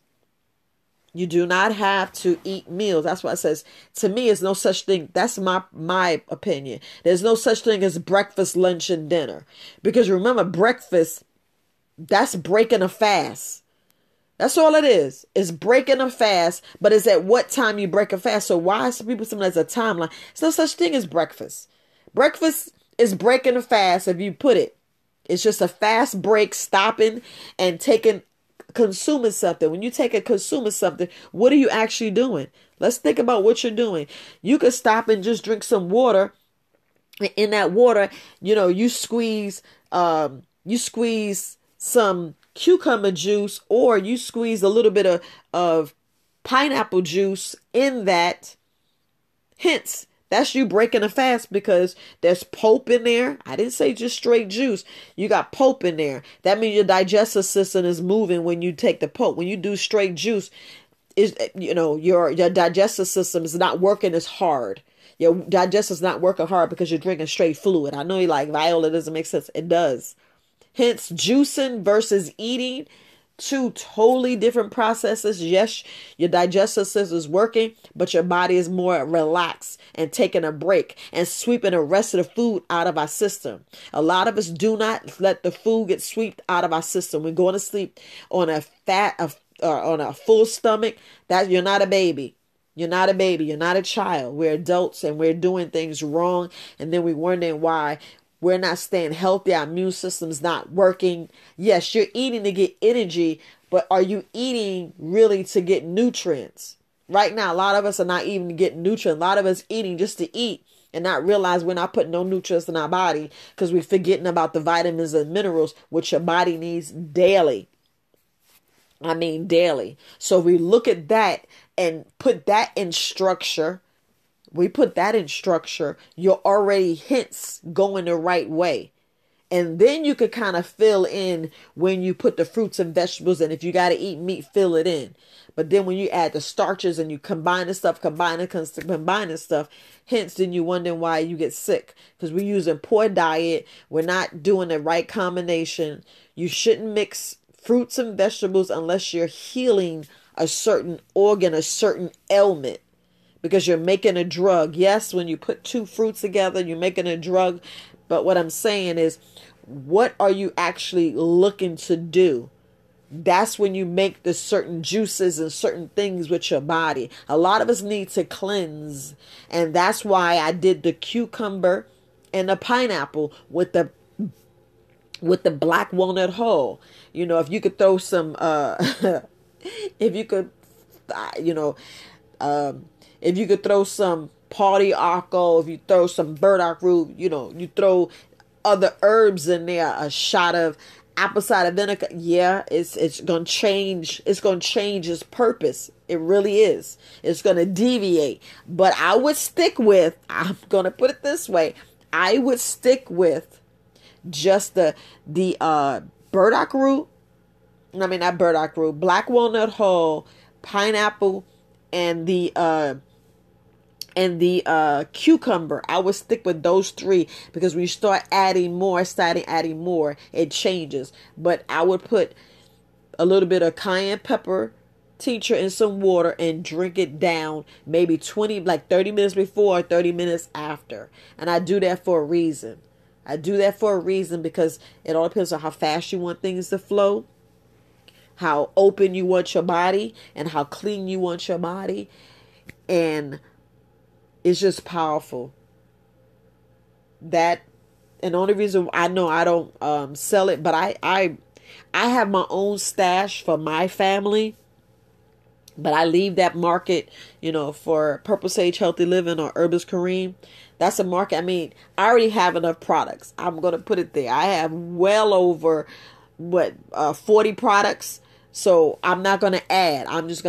You 1.14 1.28
do 1.28 1.46
not 1.46 1.74
have 1.76 2.12
to 2.14 2.40
eat 2.44 2.70
meals. 2.70 3.04
That's 3.04 3.24
why 3.24 3.34
it 3.34 3.38
says 3.38 3.64
to 3.96 4.10
me 4.10 4.30
it's 4.30 4.42
no 4.42 4.54
such 4.54 4.84
thing. 4.84 5.10
That's 5.14 5.40
my 5.40 5.64
my 5.72 6.22
opinion. 6.30 6.82
There's 7.04 7.24
no 7.24 7.36
such 7.36 7.62
thing 7.62 7.84
as 7.84 7.98
breakfast, 7.98 8.56
lunch, 8.56 8.90
and 8.90 9.10
dinner. 9.10 9.46
Because 9.82 10.10
remember, 10.10 10.44
breakfast, 10.44 11.24
that's 11.98 12.36
breaking 12.36 12.84
a 12.84 12.90
fast. 12.90 13.64
That's 14.38 14.58
all 14.58 14.76
it 14.76 14.86
is. 14.86 15.26
It's 15.36 15.52
breaking 15.52 16.00
a 16.00 16.10
fast, 16.10 16.64
but 16.80 16.94
it's 16.94 17.08
at 17.08 17.26
what 17.26 17.50
time 17.50 17.78
you 17.80 17.88
break 17.88 18.14
a 18.14 18.18
fast. 18.18 18.48
So 18.48 18.58
why 18.58 18.90
some 18.92 19.08
people 19.08 19.26
sometimes 19.26 19.58
a 19.58 19.66
timeline? 19.66 20.12
It's 20.32 20.42
no 20.42 20.52
such 20.52 20.76
thing 20.76 20.96
as 20.96 21.06
breakfast. 21.06 21.70
Breakfast 22.14 22.72
is 22.98 23.16
breaking 23.16 23.58
a 23.58 23.62
fast 23.62 24.08
if 24.08 24.20
you 24.20 24.32
put 24.32 24.58
it 24.58 24.79
it's 25.30 25.44
just 25.44 25.62
a 25.62 25.68
fast 25.68 26.22
break, 26.22 26.54
stopping 26.54 27.22
and 27.58 27.80
taking, 27.80 28.24
consuming 28.74 29.32
something. 29.32 29.70
When 29.70 29.82
you 29.82 29.92
take 29.92 30.14
a 30.14 30.22
consuming 30.22 30.72
something, 30.72 31.08
what 31.32 31.54
are 31.54 31.58
you 31.58 31.70
actually 31.70 32.12
doing? 32.12 32.48
Let's 32.80 32.98
think 32.98 33.20
about 33.20 33.44
what 33.44 33.64
you're 33.64 33.72
doing. 33.72 34.08
You 34.42 34.58
could 34.58 34.74
stop 34.74 35.08
and 35.08 35.24
just 35.24 35.44
drink 35.44 35.64
some 35.64 35.90
water. 35.90 36.34
In 37.36 37.50
that 37.50 37.72
water, 37.72 38.10
you 38.42 38.56
know, 38.56 38.70
you 38.70 38.88
squeeze, 38.88 39.62
um, 39.92 40.44
you 40.66 40.78
squeeze 40.78 41.58
some 41.78 42.36
cucumber 42.54 43.12
juice, 43.12 43.60
or 43.68 43.98
you 43.98 44.18
squeeze 44.18 44.64
a 44.64 44.70
little 44.70 44.92
bit 44.92 45.06
of, 45.06 45.22
of 45.54 45.94
pineapple 46.44 47.02
juice 47.02 47.56
in 47.74 48.06
that. 48.06 48.56
Hence, 49.58 50.08
that's 50.30 50.54
you 50.54 50.66
breaking 50.66 51.04
a 51.04 51.10
fast 51.10 51.52
because 51.52 51.96
there's 52.22 52.44
pulp 52.44 52.90
in 52.90 53.04
there. 53.04 53.38
I 53.46 53.56
didn't 53.56 53.74
say 53.74 53.94
just 53.94 54.16
straight 54.16 54.50
juice. 54.50 54.84
You 55.16 55.28
got 55.28 55.52
pulp 55.52 55.84
in 55.84 55.98
there. 55.98 56.24
That 56.44 56.60
means 56.60 56.76
your 56.76 56.84
digestive 56.84 57.46
system 57.46 57.86
is 57.86 58.02
moving 58.02 58.44
when 58.44 58.62
you 58.62 58.72
take 58.72 59.00
the 59.00 59.08
pulp. 59.08 59.38
When 59.38 59.48
you 59.48 59.58
do 59.58 59.76
straight 59.76 60.16
juice, 60.16 60.52
is 61.16 61.36
you 61.56 61.74
know 61.74 61.96
your 61.98 62.32
your 62.32 62.50
digestive 62.50 63.08
system 63.08 63.44
is 63.44 63.56
not 63.56 63.80
working 63.80 64.14
as 64.14 64.26
hard. 64.26 64.82
Your 65.18 65.36
digestive 65.36 65.96
is 65.96 66.02
not 66.02 66.22
working 66.22 66.48
hard 66.48 66.70
because 66.70 66.92
you're 66.92 67.00
drinking 67.00 67.28
straight 67.28 67.58
fluid. 67.58 67.94
I 67.94 68.04
know 68.04 68.20
you 68.20 68.28
like 68.28 68.50
Viola 68.52 68.90
doesn't 68.90 69.14
make 69.14 69.26
sense. 69.26 69.50
It 69.54 69.68
does. 69.68 70.16
Hence, 70.74 71.12
juicing 71.12 71.82
versus 71.82 72.32
eating 72.38 72.88
two 73.40 73.72
totally 73.72 74.36
different 74.36 74.72
processes. 74.72 75.44
Yes, 75.44 75.84
your 76.18 76.30
digestive 76.30 76.88
system 76.88 77.18
is 77.18 77.28
working, 77.28 77.74
but 77.96 78.14
your 78.14 78.24
body 78.24 78.58
is 78.58 78.70
more 78.70 79.06
relaxed 79.06 79.80
and 79.96 80.12
taking 80.12 80.44
a 80.44 80.52
break 80.52 80.98
and 81.12 81.28
sweeping 81.28 81.72
the 81.72 81.82
rest 81.82 82.14
of 82.14 82.26
the 82.26 82.32
food 82.34 82.64
out 82.70 82.88
of 82.88 82.98
our 82.98 83.08
system. 83.08 83.66
A 83.94 84.02
lot 84.02 84.28
of 84.28 84.38
us 84.38 84.48
do 84.48 84.78
not 84.78 85.20
let 85.20 85.44
the 85.44 85.52
food 85.52 85.88
get 85.88 86.02
swept 86.02 86.42
out 86.50 86.64
of 86.64 86.74
our 86.74 86.82
system. 86.82 87.24
We're 87.24 87.32
going 87.32 87.54
to 87.54 87.60
sleep 87.60 88.00
on 88.30 88.50
a 88.50 88.62
fat, 88.62 89.16
a, 89.18 89.66
on 89.66 90.02
a 90.02 90.14
full 90.14 90.46
stomach. 90.46 90.98
That 91.28 91.50
you're 91.50 91.62
not 91.62 91.82
a 91.82 91.88
baby. 91.88 92.36
You're 92.76 92.88
not 92.88 93.10
a 93.10 93.14
baby. 93.14 93.46
You're 93.46 93.58
not 93.58 93.76
a 93.78 93.82
child. 93.82 94.36
We're 94.36 94.54
adults 94.54 95.04
and 95.04 95.18
we're 95.18 95.34
doing 95.34 95.70
things 95.70 96.02
wrong. 96.02 96.50
And 96.78 96.94
then 96.94 97.04
we're 97.04 97.16
wondering 97.16 97.62
why 97.62 98.00
we're 98.42 98.58
not 98.58 98.78
staying 98.78 99.14
healthy. 99.14 99.54
Our 99.54 99.64
immune 99.64 99.92
system's 99.92 100.42
not 100.42 100.72
working. 100.72 101.30
Yes, 101.58 101.94
you're 101.94 102.08
eating 102.14 102.44
to 102.44 102.52
get 102.52 102.78
energy, 102.82 103.42
but 103.70 103.88
are 103.92 104.02
you 104.02 104.26
eating 104.34 104.94
really 104.98 105.44
to 105.46 105.62
get 105.62 105.84
nutrients? 105.84 106.78
Right 107.08 107.34
now, 107.34 107.54
a 107.54 107.56
lot 107.56 107.76
of 107.76 107.86
us 107.86 108.00
are 108.00 108.06
not 108.06 108.26
even 108.26 108.56
getting 108.56 108.82
nutrients. 108.82 109.18
A 109.18 109.20
lot 109.20 109.38
of 109.38 109.46
us 109.46 109.64
eating 109.68 109.98
just 109.98 110.18
to 110.20 110.36
eat 110.38 110.64
and 110.94 111.04
not 111.04 111.26
realize 111.26 111.64
we're 111.64 111.74
not 111.74 111.94
putting 111.94 112.12
no 112.12 112.24
nutrients 112.24 112.70
in 112.70 112.78
our 112.78 112.90
body 112.90 113.30
because 113.56 113.74
we're 113.74 113.82
forgetting 113.82 114.28
about 114.28 114.54
the 114.54 114.60
vitamins 114.60 115.14
and 115.14 115.32
minerals 115.32 115.74
which 115.90 116.12
your 116.12 116.22
body 116.22 116.58
needs 116.58 116.92
daily. 116.92 117.68
I 119.02 119.14
mean, 119.14 119.48
daily. 119.48 119.98
So 120.18 120.40
we 120.40 120.58
look 120.58 120.88
at 120.88 121.08
that 121.08 121.46
and 121.78 122.06
put 122.20 122.46
that 122.48 122.72
in 122.76 122.92
structure 122.92 123.82
we 124.52 124.68
put 124.68 124.96
that 124.96 125.16
in 125.16 125.28
structure, 125.28 125.98
you're 126.16 126.42
already 126.46 126.96
hints 126.96 127.62
going 127.74 128.06
the 128.06 128.16
right 128.16 128.50
way. 128.50 128.92
And 129.52 129.80
then 129.80 130.06
you 130.06 130.14
could 130.14 130.32
kind 130.32 130.56
of 130.56 130.66
fill 130.66 131.06
in 131.06 131.50
when 131.74 132.04
you 132.04 132.14
put 132.14 132.38
the 132.38 132.46
fruits 132.46 132.78
and 132.78 132.94
vegetables 132.94 133.42
in. 133.42 133.52
If 133.52 133.64
you 133.64 133.72
got 133.72 133.90
to 133.90 133.98
eat 133.98 134.20
meat, 134.20 134.46
fill 134.46 134.76
it 134.76 134.86
in. 134.86 135.16
But 135.56 135.72
then 135.72 135.86
when 135.86 135.98
you 135.98 136.08
add 136.10 136.34
the 136.34 136.42
starches 136.42 137.00
and 137.00 137.12
you 137.12 137.18
combine 137.18 137.66
the 137.66 137.74
stuff, 137.74 138.00
combine 138.00 138.38
the 138.38 138.48
combining 138.48 139.38
stuff, 139.38 139.68
hence 140.06 140.36
then 140.36 140.54
you 140.54 140.64
wondering 140.64 141.00
why 141.00 141.20
you 141.20 141.36
get 141.36 141.54
sick. 141.54 141.96
Because 142.16 142.32
we're 142.32 142.46
using 142.46 142.78
poor 142.78 143.10
diet. 143.10 143.68
We're 143.90 144.04
not 144.04 144.44
doing 144.44 144.68
the 144.68 144.80
right 144.80 145.08
combination. 145.08 146.04
You 146.36 146.48
shouldn't 146.48 146.94
mix 146.94 147.38
fruits 147.60 147.98
and 147.98 148.16
vegetables 148.16 148.70
unless 148.70 149.16
you're 149.16 149.26
healing 149.26 150.06
a 150.36 150.48
certain 150.48 151.00
organ, 151.16 151.56
a 151.56 151.64
certain 151.64 152.12
ailment 152.30 152.80
because 153.42 153.68
you're 153.68 153.78
making 153.78 154.18
a 154.18 154.24
drug. 154.24 154.76
Yes, 154.76 155.14
when 155.14 155.28
you 155.28 155.38
put 155.38 155.64
two 155.64 155.86
fruits 155.86 156.22
together, 156.22 156.62
you're 156.62 156.78
making 156.78 157.08
a 157.08 157.18
drug. 157.18 157.62
But 158.08 158.26
what 158.26 158.38
I'm 158.38 158.50
saying 158.50 158.98
is, 158.98 159.20
what 159.66 160.16
are 160.20 160.32
you 160.32 160.54
actually 160.58 161.14
looking 161.14 161.76
to 161.78 161.96
do? 161.96 162.50
That's 163.12 163.58
when 163.58 163.74
you 163.74 163.86
make 163.86 164.24
the 164.24 164.34
certain 164.34 164.84
juices 164.84 165.40
and 165.40 165.52
certain 165.52 165.90
things 165.90 166.30
with 166.30 166.52
your 166.52 166.62
body. 166.62 167.10
A 167.28 167.38
lot 167.38 167.62
of 167.62 167.70
us 167.70 167.82
need 167.82 168.10
to 168.10 168.24
cleanse. 168.24 169.16
And 169.50 169.74
that's 169.74 170.06
why 170.06 170.38
I 170.38 170.52
did 170.52 170.84
the 170.84 170.94
cucumber 170.94 171.88
and 172.34 172.50
the 172.50 172.56
pineapple 172.56 173.34
with 173.50 173.74
the 173.74 173.90
with 175.22 175.44
the 175.44 175.52
black 175.52 175.92
walnut 175.92 176.32
hull. 176.32 176.80
You 177.12 177.26
know, 177.26 177.40
if 177.40 177.50
you 177.50 177.60
could 177.60 177.78
throw 177.78 177.98
some 177.98 178.36
uh 178.38 178.76
if 180.00 180.16
you 180.16 180.26
could 180.26 180.52
uh, 181.14 181.32
you 181.42 181.54
know 181.54 181.76
um 182.40 182.86
if 183.22 183.38
you 183.38 183.48
could 183.48 183.64
throw 183.64 183.84
some 183.84 184.30
pau 184.50 184.80
d'arco, 184.80 185.60
if 185.60 185.68
you 185.68 185.80
throw 185.88 186.08
some 186.08 186.36
burdock 186.36 186.82
root, 186.82 187.14
you 187.18 187.30
know, 187.30 187.52
you 187.56 187.70
throw 187.76 188.10
other 188.66 188.94
herbs 189.02 189.48
in 189.48 189.66
there, 189.66 189.94
a 189.98 190.10
shot 190.10 190.56
of 190.56 190.78
apple 191.20 191.42
cider 191.42 191.72
vinegar, 191.72 192.08
yeah, 192.16 192.64
it's 192.72 192.96
it's 192.96 193.20
gonna 193.20 193.44
change. 193.44 194.22
It's 194.26 194.40
gonna 194.40 194.60
change 194.60 195.10
its 195.10 195.22
purpose. 195.22 195.92
It 196.08 196.20
really 196.20 196.60
is. 196.62 196.98
It's 197.24 197.42
gonna 197.42 197.66
deviate. 197.66 198.42
But 198.68 198.94
I 198.98 199.16
would 199.16 199.36
stick 199.36 199.78
with. 199.78 200.18
I'm 200.30 200.58
gonna 200.70 200.92
put 200.92 201.12
it 201.12 201.22
this 201.22 201.50
way. 201.50 201.76
I 202.12 202.38
would 202.38 202.60
stick 202.60 203.10
with 203.10 203.60
just 204.30 204.76
the 204.76 204.96
the 205.28 205.58
uh 205.60 206.02
burdock 206.32 206.74
root. 206.74 207.08
I 208.00 208.08
mean 208.08 208.22
not 208.22 208.38
burdock 208.38 208.78
root, 208.78 209.00
black 209.00 209.30
walnut 209.30 209.72
hull, 209.74 210.26
pineapple, 210.62 211.44
and 211.92 212.28
the 212.28 212.54
uh 212.56 212.96
and 214.20 214.42
the 214.42 214.62
uh, 214.66 215.06
cucumber. 215.14 215.82
I 215.88 215.98
would 216.00 216.14
stick 216.14 216.46
with 216.46 216.62
those 216.62 216.92
three 216.92 217.30
because 217.54 217.74
when 217.74 217.84
you 217.84 217.88
start 217.88 218.24
adding 218.34 218.74
more, 218.78 219.06
starting 219.06 219.46
adding 219.46 219.82
more, 219.82 220.18
it 220.34 220.52
changes. 220.52 221.14
But 221.38 221.64
I 221.70 221.84
would 221.84 222.04
put 222.04 222.34
a 223.18 223.26
little 223.26 223.48
bit 223.48 223.62
of 223.62 223.78
cayenne 223.78 224.20
pepper 224.20 224.74
tincture 225.20 225.56
in 225.56 225.70
some 225.70 226.02
water 226.02 226.36
and 226.38 226.66
drink 226.66 226.98
it 226.98 227.18
down 227.20 227.64
maybe 227.86 228.18
20 228.18 228.62
like 228.62 228.90
30 228.90 229.12
minutes 229.12 229.36
before 229.36 229.82
30 229.82 230.14
minutes 230.14 230.48
after 230.56 231.10
and 231.38 231.50
i 231.50 231.60
do 231.60 231.78
that 231.78 232.06
for 232.06 232.22
a 232.22 232.24
reason 232.24 232.78
i 233.26 233.36
do 233.36 233.58
that 233.58 233.78
for 233.78 233.96
a 233.96 234.00
reason 234.00 234.42
because 234.42 234.80
it 235.04 235.18
all 235.18 235.28
depends 235.28 235.52
on 235.52 235.60
how 235.60 235.70
fast 235.70 236.14
you 236.14 236.20
want 236.20 236.42
things 236.42 236.70
to 236.70 236.80
flow 236.80 237.26
how 238.36 238.72
open 238.78 239.14
you 239.14 239.26
want 239.26 239.54
your 239.54 239.64
body 239.64 240.16
and 240.34 240.48
how 240.48 240.64
clean 240.64 241.10
you 241.10 241.20
want 241.20 241.50
your 241.50 241.58
body 241.58 242.10
and 242.88 243.42
it's 244.44 244.60
just 244.60 244.86
powerful. 244.86 245.54
That 247.22 247.62
and 248.24 248.36
only 248.36 248.54
reason 248.54 248.90
I 248.94 249.08
know 249.08 249.28
I 249.28 249.44
don't 249.44 249.74
um, 249.84 250.16
sell 250.16 250.50
it, 250.50 250.64
but 250.64 250.74
I 250.76 250.96
I 251.04 251.38
I 251.94 252.10
have 252.10 252.30
my 252.30 252.46
own 252.50 252.78
stash 252.78 253.44
for 253.44 253.58
my 253.58 253.88
family. 253.88 254.56
But 255.78 255.94
I 255.94 256.06
leave 256.06 256.36
that 256.36 256.56
market, 256.56 257.10
you 257.42 257.54
know, 257.54 257.72
for 257.72 258.22
Purple 258.26 258.50
Sage 258.50 258.80
Healthy 258.80 259.06
Living 259.06 259.40
or 259.40 259.54
Herbis 259.54 259.86
Kareem. 259.88 260.36
That's 260.78 261.00
a 261.00 261.06
market. 261.06 261.38
I 261.38 261.42
mean, 261.42 261.74
I 261.98 262.08
already 262.08 262.30
have 262.30 262.56
enough 262.58 262.82
products. 262.82 263.34
I'm 263.38 263.62
gonna 263.62 263.80
put 263.80 264.00
it 264.00 264.14
there. 264.14 264.32
I 264.32 264.46
have 264.46 264.72
well 264.74 265.34
over 265.34 265.88
what 266.38 266.74
uh, 266.94 267.14
40 267.14 267.54
products 267.54 268.22
So 268.52 269.00
I'm 269.04 269.22
not 269.24 269.40
to 269.54 269.72
add. 269.72 270.08
I'm 270.08 270.28
just 270.28 270.44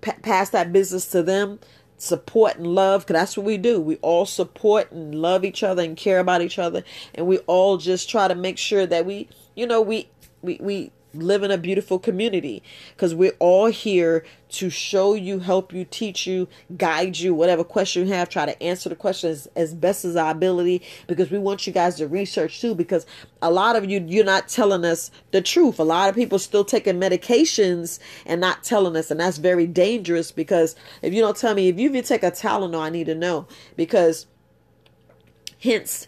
p- 0.00 0.12
pass 0.22 0.50
that 0.50 0.72
business 0.72 1.06
to 1.08 1.22
them 1.22 1.60
support 1.96 2.56
and 2.56 2.66
love 2.66 3.02
because 3.02 3.20
that's 3.20 3.36
what 3.36 3.46
we 3.46 3.56
do. 3.56 3.80
We 3.80 3.96
all 3.96 4.26
support 4.26 4.90
and 4.92 5.14
love 5.14 5.44
each 5.44 5.62
other 5.62 5.82
and 5.82 5.96
care 5.96 6.18
about 6.18 6.42
each 6.42 6.58
other. 6.58 6.82
And 7.14 7.26
we 7.26 7.38
all 7.40 7.76
just 7.76 8.10
try 8.10 8.28
to 8.28 8.34
make 8.34 8.58
sure 8.58 8.86
that 8.86 9.06
we 9.06 9.28
you 9.54 9.66
know 9.66 9.80
we 9.80 10.08
we, 10.42 10.58
we 10.60 10.92
live 11.14 11.42
in 11.42 11.50
a 11.50 11.58
beautiful 11.58 11.98
community 11.98 12.62
because 12.94 13.14
we're 13.14 13.36
all 13.38 13.66
here 13.66 14.24
to 14.48 14.70
show 14.70 15.14
you, 15.14 15.40
help 15.40 15.72
you, 15.72 15.84
teach 15.84 16.26
you, 16.26 16.46
guide 16.76 17.18
you, 17.18 17.34
whatever 17.34 17.64
question 17.64 18.06
you 18.06 18.12
have, 18.12 18.28
try 18.28 18.46
to 18.46 18.62
answer 18.62 18.88
the 18.88 18.94
questions 18.94 19.48
as 19.56 19.74
best 19.74 20.04
as 20.04 20.16
our 20.16 20.30
ability 20.30 20.82
because 21.06 21.30
we 21.30 21.38
want 21.38 21.66
you 21.66 21.72
guys 21.72 21.96
to 21.96 22.06
research 22.06 22.60
too 22.60 22.74
because 22.74 23.04
a 23.42 23.50
lot 23.50 23.74
of 23.76 23.84
you 23.84 24.04
you're 24.06 24.24
not 24.24 24.48
telling 24.48 24.84
us 24.84 25.10
the 25.32 25.42
truth. 25.42 25.78
A 25.78 25.84
lot 25.84 26.08
of 26.08 26.14
people 26.14 26.38
still 26.38 26.64
taking 26.64 27.00
medications 27.00 27.98
and 28.26 28.40
not 28.40 28.62
telling 28.62 28.96
us 28.96 29.10
and 29.10 29.18
that's 29.18 29.38
very 29.38 29.66
dangerous 29.66 30.30
because 30.30 30.76
if 31.02 31.12
you 31.12 31.20
don't 31.20 31.36
tell 31.36 31.54
me 31.54 31.68
if 31.68 31.78
you 31.78 31.88
even 31.88 32.04
take 32.04 32.22
a 32.22 32.30
Tylenol, 32.30 32.80
I 32.80 32.90
need 32.90 33.06
to 33.06 33.14
know 33.14 33.46
because 33.76 34.26
hence 35.60 36.06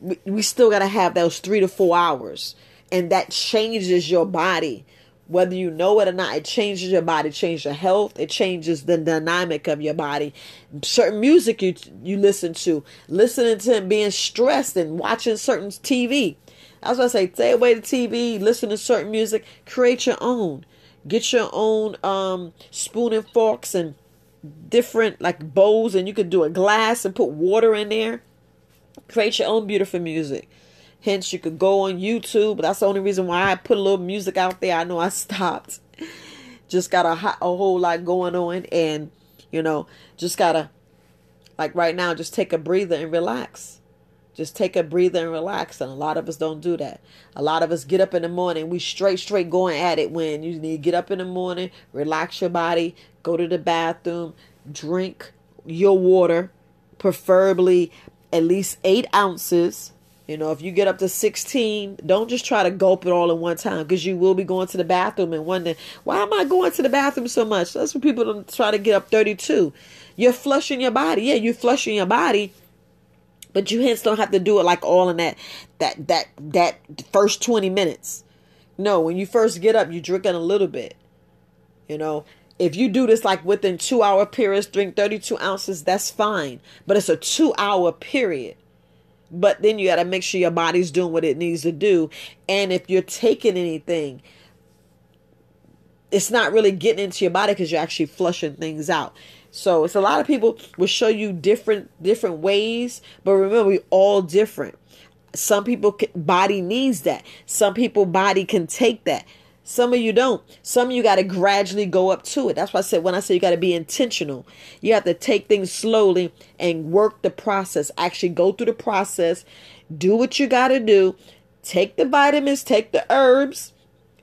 we, 0.00 0.18
we 0.24 0.42
still 0.42 0.70
got 0.70 0.80
to 0.80 0.86
have 0.86 1.14
those 1.14 1.38
3 1.40 1.60
to 1.60 1.68
4 1.68 1.96
hours 1.96 2.54
and 2.92 3.10
that 3.10 3.30
changes 3.30 4.10
your 4.10 4.26
body. 4.26 4.84
Whether 5.26 5.54
you 5.54 5.70
know 5.70 5.98
it 6.00 6.08
or 6.08 6.12
not 6.12 6.36
it 6.36 6.44
changes 6.44 6.92
your 6.92 7.00
body 7.00 7.30
changes 7.30 7.64
your 7.64 7.72
health 7.72 8.18
it 8.18 8.28
changes 8.28 8.84
the 8.84 8.98
dynamic 8.98 9.66
of 9.66 9.80
your 9.80 9.94
body. 9.94 10.34
Certain 10.82 11.20
music 11.20 11.62
you 11.62 11.74
you 12.02 12.18
listen 12.18 12.52
to 12.54 12.84
listening 13.08 13.58
to 13.58 13.76
and 13.78 13.88
being 13.88 14.10
stressed 14.10 14.76
and 14.76 14.98
watching 14.98 15.38
certain 15.38 15.68
tv 15.68 16.36
that's 16.82 16.98
what 16.98 17.04
i 17.04 17.08
say 17.08 17.32
stay 17.32 17.52
away 17.52 17.72
to 17.74 17.80
tv 17.80 18.38
listen 18.40 18.68
to 18.68 18.76
certain 18.76 19.10
music 19.10 19.46
create 19.64 20.06
your 20.06 20.18
own. 20.20 20.66
Get 21.08 21.32
your 21.32 21.48
own 21.52 21.96
um 22.04 22.52
spoon 22.70 23.14
and 23.14 23.26
forks 23.30 23.74
and 23.74 23.94
different 24.68 25.22
like 25.22 25.54
bowls 25.54 25.94
and 25.94 26.06
you 26.06 26.12
could 26.12 26.28
do 26.28 26.42
a 26.42 26.50
glass 26.50 27.06
and 27.06 27.14
put 27.14 27.30
water 27.30 27.74
in 27.74 27.88
there. 27.88 28.22
Create 29.08 29.38
your 29.38 29.48
own 29.48 29.66
beautiful 29.66 30.00
music 30.00 30.48
Hence, 31.02 31.32
you 31.32 31.38
could 31.40 31.58
go 31.58 31.80
on 31.80 31.98
YouTube. 31.98 32.62
That's 32.62 32.78
the 32.78 32.86
only 32.86 33.00
reason 33.00 33.26
why 33.26 33.50
I 33.50 33.56
put 33.56 33.76
a 33.76 33.80
little 33.80 33.98
music 33.98 34.36
out 34.36 34.60
there. 34.60 34.76
I 34.76 34.84
know 34.84 34.98
I 34.98 35.08
stopped. 35.10 35.80
just 36.68 36.90
got 36.90 37.04
a, 37.06 37.12
a 37.12 37.34
whole 37.44 37.78
lot 37.78 38.04
going 38.04 38.36
on. 38.36 38.66
And, 38.66 39.10
you 39.50 39.62
know, 39.62 39.86
just 40.16 40.38
got 40.38 40.52
to, 40.52 40.70
like 41.58 41.74
right 41.74 41.94
now, 41.94 42.14
just 42.14 42.32
take 42.32 42.52
a 42.52 42.58
breather 42.58 42.96
and 42.96 43.10
relax. 43.10 43.80
Just 44.34 44.56
take 44.56 44.76
a 44.76 44.82
breather 44.84 45.22
and 45.22 45.32
relax. 45.32 45.80
And 45.80 45.90
a 45.90 45.94
lot 45.94 46.16
of 46.16 46.28
us 46.28 46.36
don't 46.36 46.60
do 46.60 46.76
that. 46.76 47.00
A 47.34 47.42
lot 47.42 47.64
of 47.64 47.72
us 47.72 47.84
get 47.84 48.00
up 48.00 48.14
in 48.14 48.22
the 48.22 48.28
morning. 48.28 48.70
We 48.70 48.78
straight, 48.78 49.18
straight 49.18 49.50
going 49.50 49.78
at 49.78 49.98
it 49.98 50.12
when 50.12 50.44
you 50.44 50.58
need 50.58 50.76
to 50.76 50.82
get 50.82 50.94
up 50.94 51.10
in 51.10 51.18
the 51.18 51.24
morning, 51.24 51.70
relax 51.92 52.40
your 52.40 52.50
body, 52.50 52.94
go 53.24 53.36
to 53.36 53.48
the 53.48 53.58
bathroom, 53.58 54.34
drink 54.70 55.32
your 55.66 55.98
water, 55.98 56.52
preferably 56.98 57.90
at 58.32 58.44
least 58.44 58.78
eight 58.84 59.06
ounces 59.12 59.92
you 60.28 60.36
know, 60.36 60.52
if 60.52 60.62
you 60.62 60.70
get 60.70 60.86
up 60.86 60.98
to 60.98 61.08
16, 61.08 61.98
don't 62.06 62.30
just 62.30 62.44
try 62.44 62.62
to 62.62 62.70
gulp 62.70 63.04
it 63.06 63.10
all 63.10 63.32
in 63.32 63.40
one 63.40 63.56
time 63.56 63.82
because 63.82 64.06
you 64.06 64.16
will 64.16 64.34
be 64.34 64.44
going 64.44 64.68
to 64.68 64.76
the 64.76 64.84
bathroom 64.84 65.32
and 65.32 65.44
wondering, 65.44 65.76
why 66.04 66.22
am 66.22 66.32
I 66.32 66.44
going 66.44 66.70
to 66.72 66.82
the 66.82 66.88
bathroom 66.88 67.26
so 67.26 67.44
much? 67.44 67.72
That's 67.72 67.92
when 67.92 68.02
people 68.02 68.24
don't 68.24 68.52
try 68.52 68.70
to 68.70 68.78
get 68.78 68.94
up 68.94 69.10
32. 69.10 69.72
You're 70.14 70.32
flushing 70.32 70.80
your 70.80 70.92
body. 70.92 71.22
Yeah, 71.22 71.34
you're 71.34 71.54
flushing 71.54 71.96
your 71.96 72.06
body, 72.06 72.52
but 73.52 73.70
you 73.70 73.82
hence 73.82 74.02
don't 74.02 74.18
have 74.18 74.30
to 74.30 74.38
do 74.38 74.60
it 74.60 74.64
like 74.64 74.84
all 74.84 75.08
in 75.08 75.16
that 75.16 75.36
that 75.78 76.06
that 76.08 76.26
that 76.38 76.76
first 77.12 77.42
20 77.42 77.68
minutes. 77.70 78.22
No, 78.78 79.00
when 79.00 79.16
you 79.16 79.26
first 79.26 79.60
get 79.60 79.74
up, 79.74 79.90
you 79.90 80.00
drink 80.00 80.24
in 80.24 80.34
a 80.34 80.40
little 80.40 80.68
bit. 80.68 80.94
You 81.88 81.98
know, 81.98 82.24
if 82.60 82.76
you 82.76 82.88
do 82.88 83.08
this 83.08 83.24
like 83.24 83.44
within 83.44 83.76
two 83.76 84.02
hour 84.02 84.24
periods, 84.24 84.66
drink 84.66 84.94
32 84.94 85.38
ounces, 85.38 85.82
that's 85.82 86.10
fine. 86.10 86.60
But 86.86 86.96
it's 86.96 87.08
a 87.08 87.16
two 87.16 87.54
hour 87.58 87.90
period 87.90 88.56
but 89.32 89.62
then 89.62 89.78
you 89.78 89.88
got 89.88 89.96
to 89.96 90.04
make 90.04 90.22
sure 90.22 90.40
your 90.40 90.50
body's 90.50 90.90
doing 90.90 91.12
what 91.12 91.24
it 91.24 91.36
needs 91.36 91.62
to 91.62 91.72
do. 91.72 92.10
And 92.48 92.72
if 92.72 92.88
you're 92.88 93.02
taking 93.02 93.56
anything 93.56 94.22
it's 96.12 96.30
not 96.30 96.52
really 96.52 96.70
getting 96.70 97.02
into 97.02 97.24
your 97.24 97.32
body 97.32 97.54
because 97.54 97.72
you're 97.72 97.80
actually 97.80 98.06
flushing 98.06 98.54
things 98.54 98.88
out. 98.88 99.16
So 99.50 99.84
it's 99.84 99.94
a 99.94 100.00
lot 100.00 100.20
of 100.20 100.26
people 100.26 100.58
will 100.78 100.86
show 100.86 101.08
you 101.08 101.32
different 101.32 101.90
different 102.02 102.38
ways 102.38 103.02
but 103.24 103.32
remember 103.32 103.64
we 103.64 103.80
all 103.90 104.22
different. 104.22 104.78
Some 105.34 105.64
people 105.64 105.98
body 106.14 106.60
needs 106.60 107.02
that. 107.02 107.24
Some 107.46 107.72
people 107.74 108.04
body 108.04 108.44
can 108.44 108.66
take 108.66 109.04
that 109.04 109.24
some 109.72 109.94
of 109.94 110.00
you 110.00 110.12
don't. 110.12 110.42
Some 110.62 110.88
of 110.88 110.92
you 110.92 111.02
got 111.02 111.16
to 111.16 111.22
gradually 111.22 111.86
go 111.86 112.10
up 112.10 112.24
to 112.24 112.50
it. 112.50 112.54
That's 112.56 112.74
why 112.74 112.80
I 112.80 112.82
said 112.82 113.02
when 113.02 113.14
I 113.14 113.20
say 113.20 113.32
you 113.32 113.40
got 113.40 113.52
to 113.52 113.56
be 113.56 113.72
intentional, 113.72 114.46
you 114.82 114.92
have 114.92 115.04
to 115.04 115.14
take 115.14 115.48
things 115.48 115.72
slowly 115.72 116.30
and 116.58 116.92
work 116.92 117.22
the 117.22 117.30
process. 117.30 117.90
Actually, 117.96 118.28
go 118.28 118.52
through 118.52 118.66
the 118.66 118.74
process, 118.74 119.46
do 119.96 120.14
what 120.14 120.38
you 120.38 120.46
got 120.46 120.68
to 120.68 120.78
do. 120.78 121.16
Take 121.62 121.96
the 121.96 122.04
vitamins, 122.04 122.62
take 122.62 122.92
the 122.92 123.06
herbs. 123.08 123.72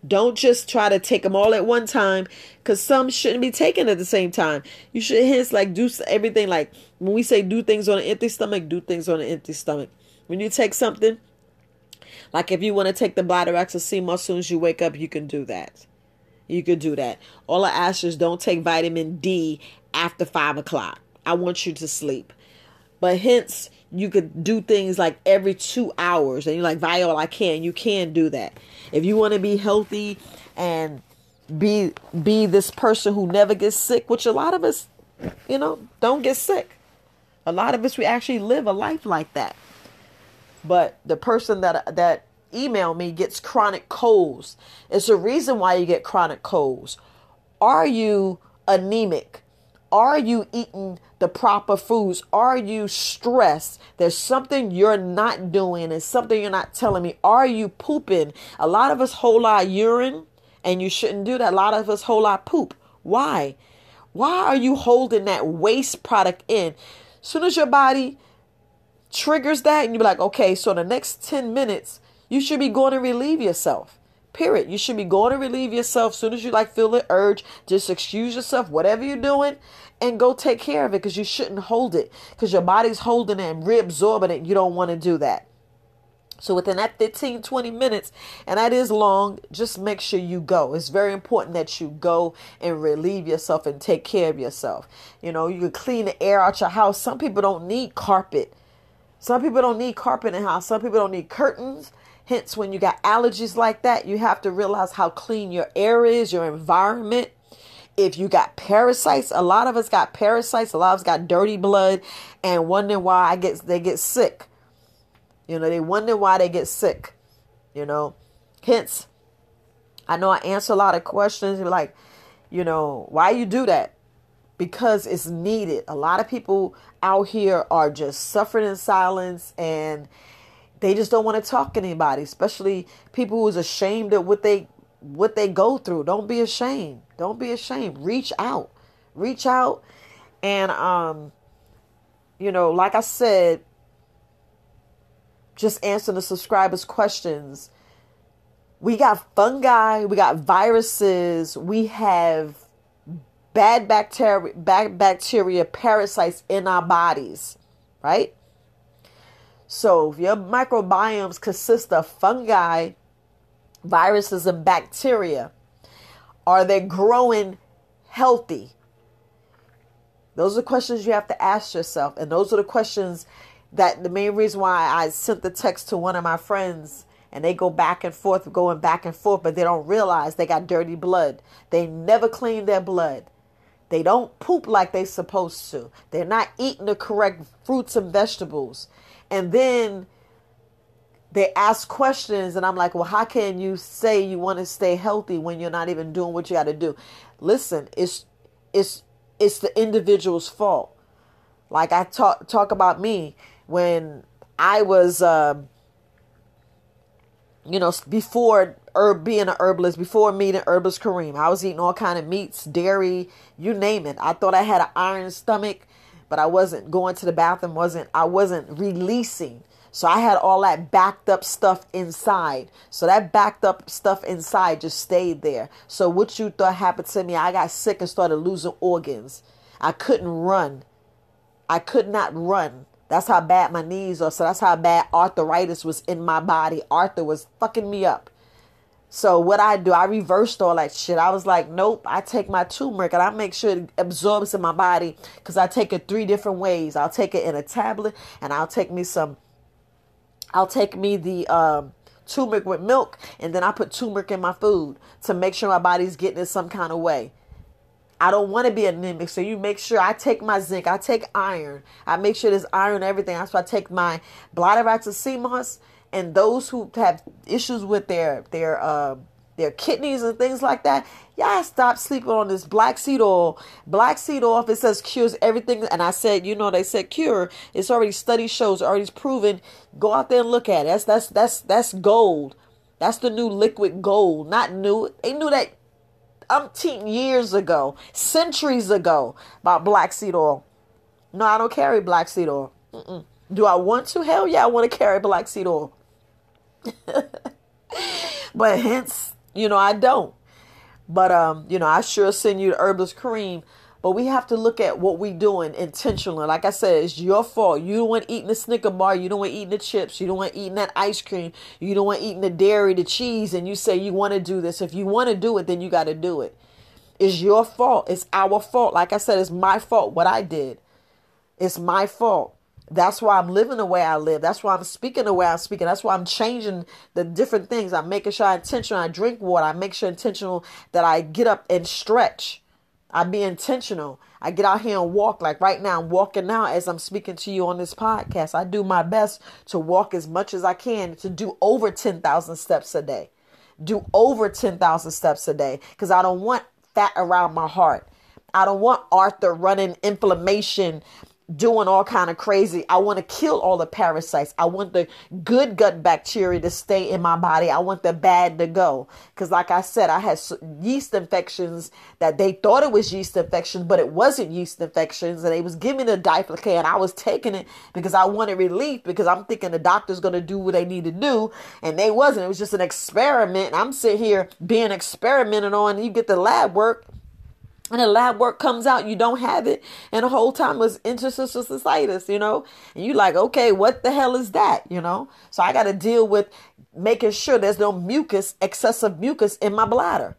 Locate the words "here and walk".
334.82-335.41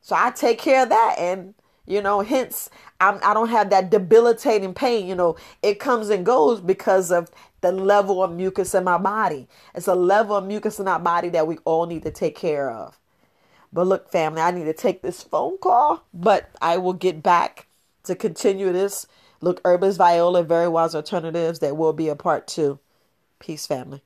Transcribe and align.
So 0.00 0.16
I 0.16 0.30
take 0.30 0.58
care 0.58 0.84
of 0.84 0.88
that, 0.90 1.16
and 1.18 1.54
you 1.86 2.00
know, 2.00 2.20
hence 2.20 2.70
I'm, 3.00 3.18
I 3.24 3.34
don't 3.34 3.48
have 3.48 3.70
that 3.70 3.90
debilitating 3.90 4.74
pain. 4.74 5.08
You 5.08 5.16
know, 5.16 5.36
it 5.60 5.80
comes 5.80 6.08
and 6.08 6.24
goes 6.24 6.60
because 6.60 7.10
of 7.10 7.30
the 7.62 7.72
level 7.72 8.22
of 8.22 8.32
mucus 8.32 8.74
in 8.74 8.84
my 8.84 8.96
body. 8.96 9.48
It's 9.74 9.88
a 9.88 9.94
level 9.96 10.36
of 10.36 10.46
mucus 10.46 10.78
in 10.78 10.86
our 10.86 11.00
body 11.00 11.30
that 11.30 11.48
we 11.48 11.58
all 11.64 11.86
need 11.86 12.04
to 12.04 12.12
take 12.12 12.36
care 12.36 12.70
of. 12.70 12.99
But 13.72 13.86
look, 13.86 14.10
family, 14.10 14.42
I 14.42 14.50
need 14.50 14.64
to 14.64 14.72
take 14.72 15.02
this 15.02 15.22
phone 15.22 15.58
call, 15.58 16.04
but 16.12 16.50
I 16.60 16.76
will 16.76 16.92
get 16.92 17.22
back 17.22 17.68
to 18.04 18.16
continue 18.16 18.72
this. 18.72 19.06
Look, 19.40 19.60
Herbalist 19.64 19.98
Viola, 19.98 20.42
Very 20.42 20.68
Wise 20.68 20.94
Alternatives. 20.94 21.60
There 21.60 21.74
will 21.74 21.92
be 21.92 22.08
a 22.08 22.16
part 22.16 22.46
two. 22.46 22.80
Peace, 23.38 23.66
family. 23.66 24.02